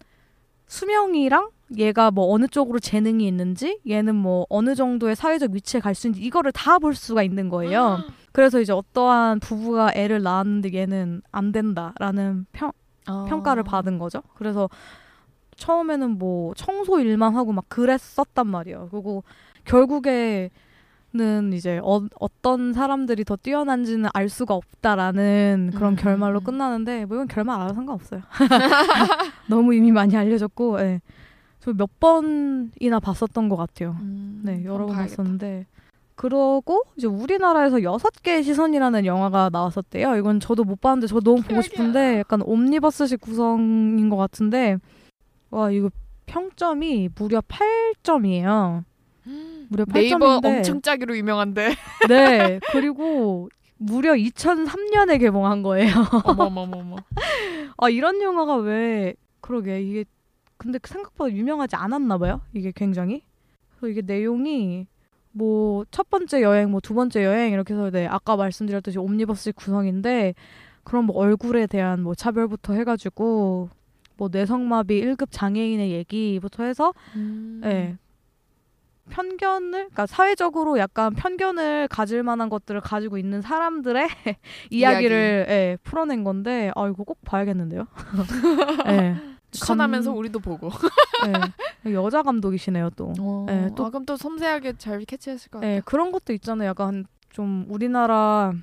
[0.67, 6.07] 수명이랑 얘가 뭐 어느 쪽으로 재능이 있는지 얘는 뭐 어느 정도의 사회적 위치에 갈 수
[6.07, 7.99] 있는지 이거를 다 볼 수가 있는 거예요.
[8.33, 12.71] 그래서 이제 어떠한 부부가 애를 낳았는데 얘는 안 된다라는 평,
[13.07, 13.25] 어.
[13.27, 14.21] 평가를 받은 거죠.
[14.35, 14.69] 그래서
[15.55, 18.87] 처음에는 뭐 청소 일만 하고 막 그랬었단 말이에요.
[18.91, 19.23] 그리고
[19.65, 20.49] 결국에는
[21.53, 26.43] 이제 어, 어떤 사람들이 더 뛰어난지는 알 수가 없다라는 그런 음, 결말로 음.
[26.43, 28.21] 끝나는데 뭐 이건 결말 알아도 상관없어요.
[29.47, 31.01] 너무 이미 많이 알려졌고, 예.
[31.59, 33.95] 저몇 번이나 봤었던 것 같아요.
[34.01, 35.17] 음, 네, 여러 번 봐야겠다.
[35.17, 35.67] 봤었는데.
[36.21, 40.17] 그러고 이제 우리나라에서 여섯 개의 시선이라는 영화가 나왔었대요.
[40.17, 44.77] 이건 저도 못 봤는데 저 너무 보고 싶은데 약간 옴니버스식 구성인 것 같은데
[45.49, 45.89] 와 이거
[46.27, 48.83] 평점이 무려 8점이에요.
[49.69, 51.73] 무려 8점인데 네이버 엄청 짜기로 유명한데.
[52.07, 55.91] 네 그리고 무려 2003년에 개봉한 거예요.
[56.23, 56.97] 어머머머머.
[57.77, 60.05] 아 이런 영화가 왜 그러게 이게
[60.57, 62.41] 근데 생각보다 유명하지 않았나 봐요.
[62.53, 63.23] 이게 굉장히.
[63.71, 64.85] 그래서 이게 내용이
[65.33, 70.33] 뭐 첫 번째 여행, 뭐 두 번째 여행 이렇게 해서 네 아까 말씀드렸듯이 옴니버스 구성인데
[70.83, 73.69] 그런 뭐 얼굴에 대한 뭐 차별부터 해가지고
[74.17, 77.61] 뭐 뇌성마비 1급 장애인의 얘기부터 해서 음.
[77.65, 77.97] 예.
[79.09, 84.07] 편견을 그러니까 사회적으로 약간 편견을 가질 만한 것들을 가지고 있는 사람들의
[84.69, 87.87] 이야기를 예, 풀어낸 건데 아 이거 꼭 봐야겠는데요.
[88.87, 89.15] 예.
[89.51, 90.69] 추천하면서 감- 우리도 보고.
[91.85, 91.93] 예.
[91.93, 93.13] 여자 감독이시네요 또.
[93.49, 95.75] 예, 또- 아, 그럼 또 섬세하게 잘 캐치했을 것 같아요.
[95.77, 96.69] 예, 그런 것도 있잖아요.
[96.69, 98.53] 약간 좀 우리나라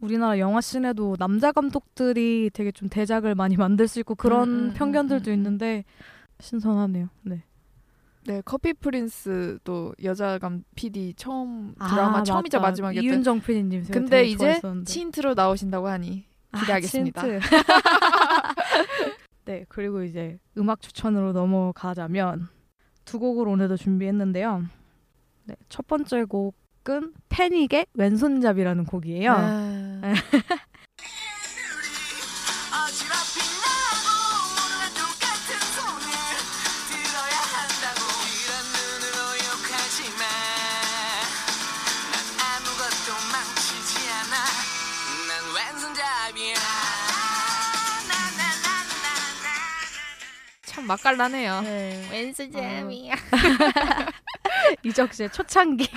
[0.00, 4.74] 우리나라 영화 씬에도 남자 감독들이 되게 좀 대작을 많이 만들 수 있고 그런 음, 음,
[4.74, 5.34] 편견들도 음, 음.
[5.38, 5.84] 있는데
[6.40, 7.08] 신선하네요.
[7.22, 7.42] 네.
[8.26, 12.70] 네, 커피 프린스도 여자 감 PD 처음 아, 드라마 처음이자 맞다.
[12.70, 13.06] 마지막이었대.
[13.06, 13.84] 이윤정 PD님.
[13.90, 14.90] 근데 이제 좋아했었는데.
[14.90, 16.24] 친트로 나오신다고 하니
[16.58, 17.22] 기대하겠습니다.
[17.22, 17.24] 아.
[19.44, 22.48] 네, 그리고 이제 음악 추천으로 넘어가자면
[23.04, 24.64] 두 곡을 오늘도 준비했는데요.
[25.44, 29.32] 네, 첫 번째 곡은 패닉의 왼손잡이라는 곡이에요.
[29.32, 30.00] 아,
[50.94, 51.60] 맛깔나네요.
[51.62, 52.08] 네.
[52.10, 53.14] 왼손잡이야.
[54.84, 55.88] 이적 씨의 초창기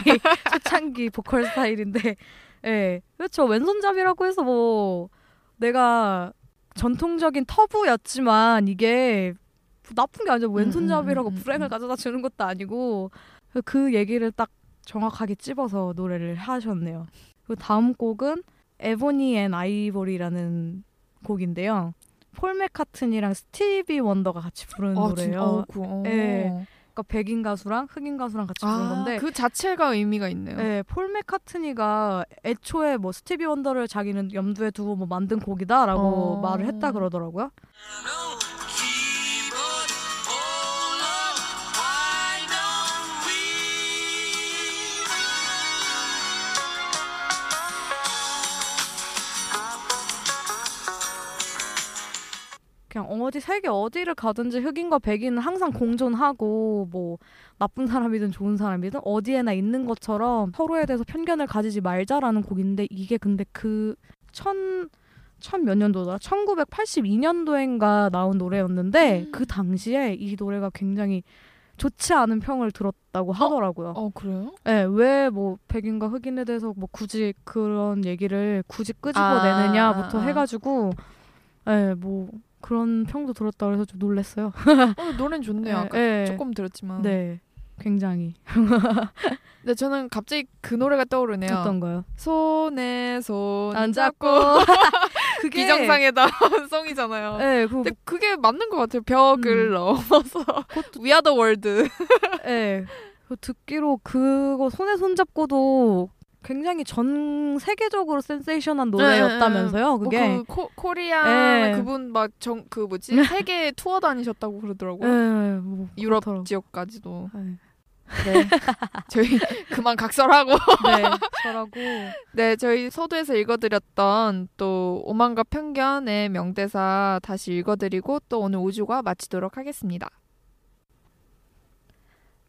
[0.51, 2.15] 초창기 보컬 스타일인데,
[2.65, 3.45] 예, 그렇죠.
[3.45, 5.09] 왼손잡이라고 해서 뭐
[5.57, 6.33] 내가
[6.75, 9.33] 전통적인 터부였지만 이게
[9.95, 10.51] 나쁜 게 아니죠.
[10.51, 11.69] 왼손잡이라고 음, 음, 음, 불행을 음.
[11.69, 13.11] 가져다 주는 것도 아니고
[13.65, 14.49] 그 얘기를 딱
[14.85, 17.07] 정확하게 찝어서 노래를 하셨네요.
[17.45, 18.43] 그 다음 곡은
[18.79, 20.83] Ebony and Ivory라는
[21.23, 21.93] 곡인데요.
[22.37, 25.31] 폴 맥카튼이랑 스티비 원더가 같이 부르는 아, 노래예요.
[25.31, 26.01] 진- 어, 그, 어.
[26.03, 26.65] 네.
[26.93, 30.55] 그러니까 백인 가수랑 흑인 가수랑 같이 부른 아, 건데 그 자체가 의미가 있네요.
[30.55, 36.39] 네, 폴 맥카트니가 애초에 뭐 스티비 원더를 자기는 염두에 두고 뭐 만든 곡이다라고 어.
[36.41, 37.51] 말을 했다 그러더라고요.
[52.97, 57.19] 그냥 어디 세계 어디를 가든지 흑인과 백인은 항상 공존하고 뭐
[57.59, 63.45] 나쁜 사람이든 좋은 사람이든 어디에나 있는 것처럼 서로에 대해서 편견을 가지지 말자라는 곡인데 이게 근데
[63.51, 63.95] 그
[64.31, 64.89] 천
[65.39, 69.31] 천몇 년도다 1982년도인가 나온 노래였는데 음.
[69.31, 71.23] 그 당시에 이 노래가 굉장히
[71.77, 73.93] 좋지 않은 평을 들었다고 하더라고요.
[73.95, 74.53] 어 그래요?
[74.63, 80.25] 네, 왜 뭐 백인과 흑인에 대해서 뭐 굳이 그런 얘기를 굳이 아, 끄집어내느냐부터 아, 아.
[80.25, 80.91] 해가지고,
[81.65, 82.29] 네, 뭐
[82.67, 84.47] 그런 평도 들었다 그래서 좀 놀랐어요.
[84.97, 85.87] 어, 노래는 좋네요.
[85.93, 86.25] 네, 네.
[86.25, 87.01] 조금 들었지만.
[87.01, 87.39] 네,
[87.79, 88.33] 굉장히
[89.61, 91.49] 근데 저는 갑자기 그 노래가 떠오르네요.
[91.55, 92.03] 어떤가요?
[92.17, 94.27] 손에 손 안 잡고
[95.41, 96.27] 그게 비정상에다
[96.69, 97.37] 송이잖아요.
[97.37, 99.01] 네, 그 근데 그게 맞는 것 같아요.
[99.03, 99.73] 벽을 음.
[99.73, 100.43] 넘어서
[101.01, 101.89] We are the world.
[102.43, 102.85] 네.
[103.29, 106.09] 그 듣기로 그거 손에 손 잡고도
[106.47, 109.99] 굉장히 전 세계적으로 센세이션한 노래였다면서요.
[109.99, 110.27] 그게.
[110.27, 111.77] 뭐 그 코, 코리안 네.
[111.77, 115.11] 그분 막 정 그 뭐지 세계 투어 다니셨다고 그러더라고요.
[115.11, 116.23] 네, 뭐 유럽.
[116.45, 117.31] 지역까지도.
[117.33, 117.41] 네.
[118.23, 118.47] 네.
[119.09, 119.37] 저희
[119.73, 120.51] 그만 각설하고.
[120.51, 121.03] 네,
[121.43, 121.71] 저라고.
[122.31, 130.09] 네, 저희 서두에서 읽어드렸던 또 오만과 편견의 명대사 다시 읽어드리고 또 오늘 5주가 마치도록 하겠습니다.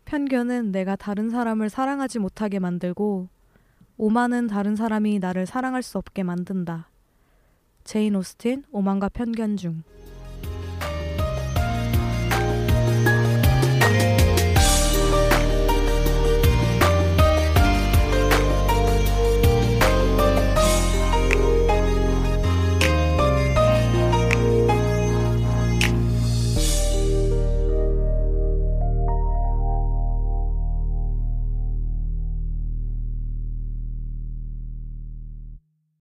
[0.05, 3.29] 편견은 내가 다른 사람을 사랑하지 못하게 만들고
[4.01, 6.89] 오만은 다른 사람이 나를 사랑할 수 없게 만든다.
[7.83, 9.83] 제인 오스틴 오만과 편견 중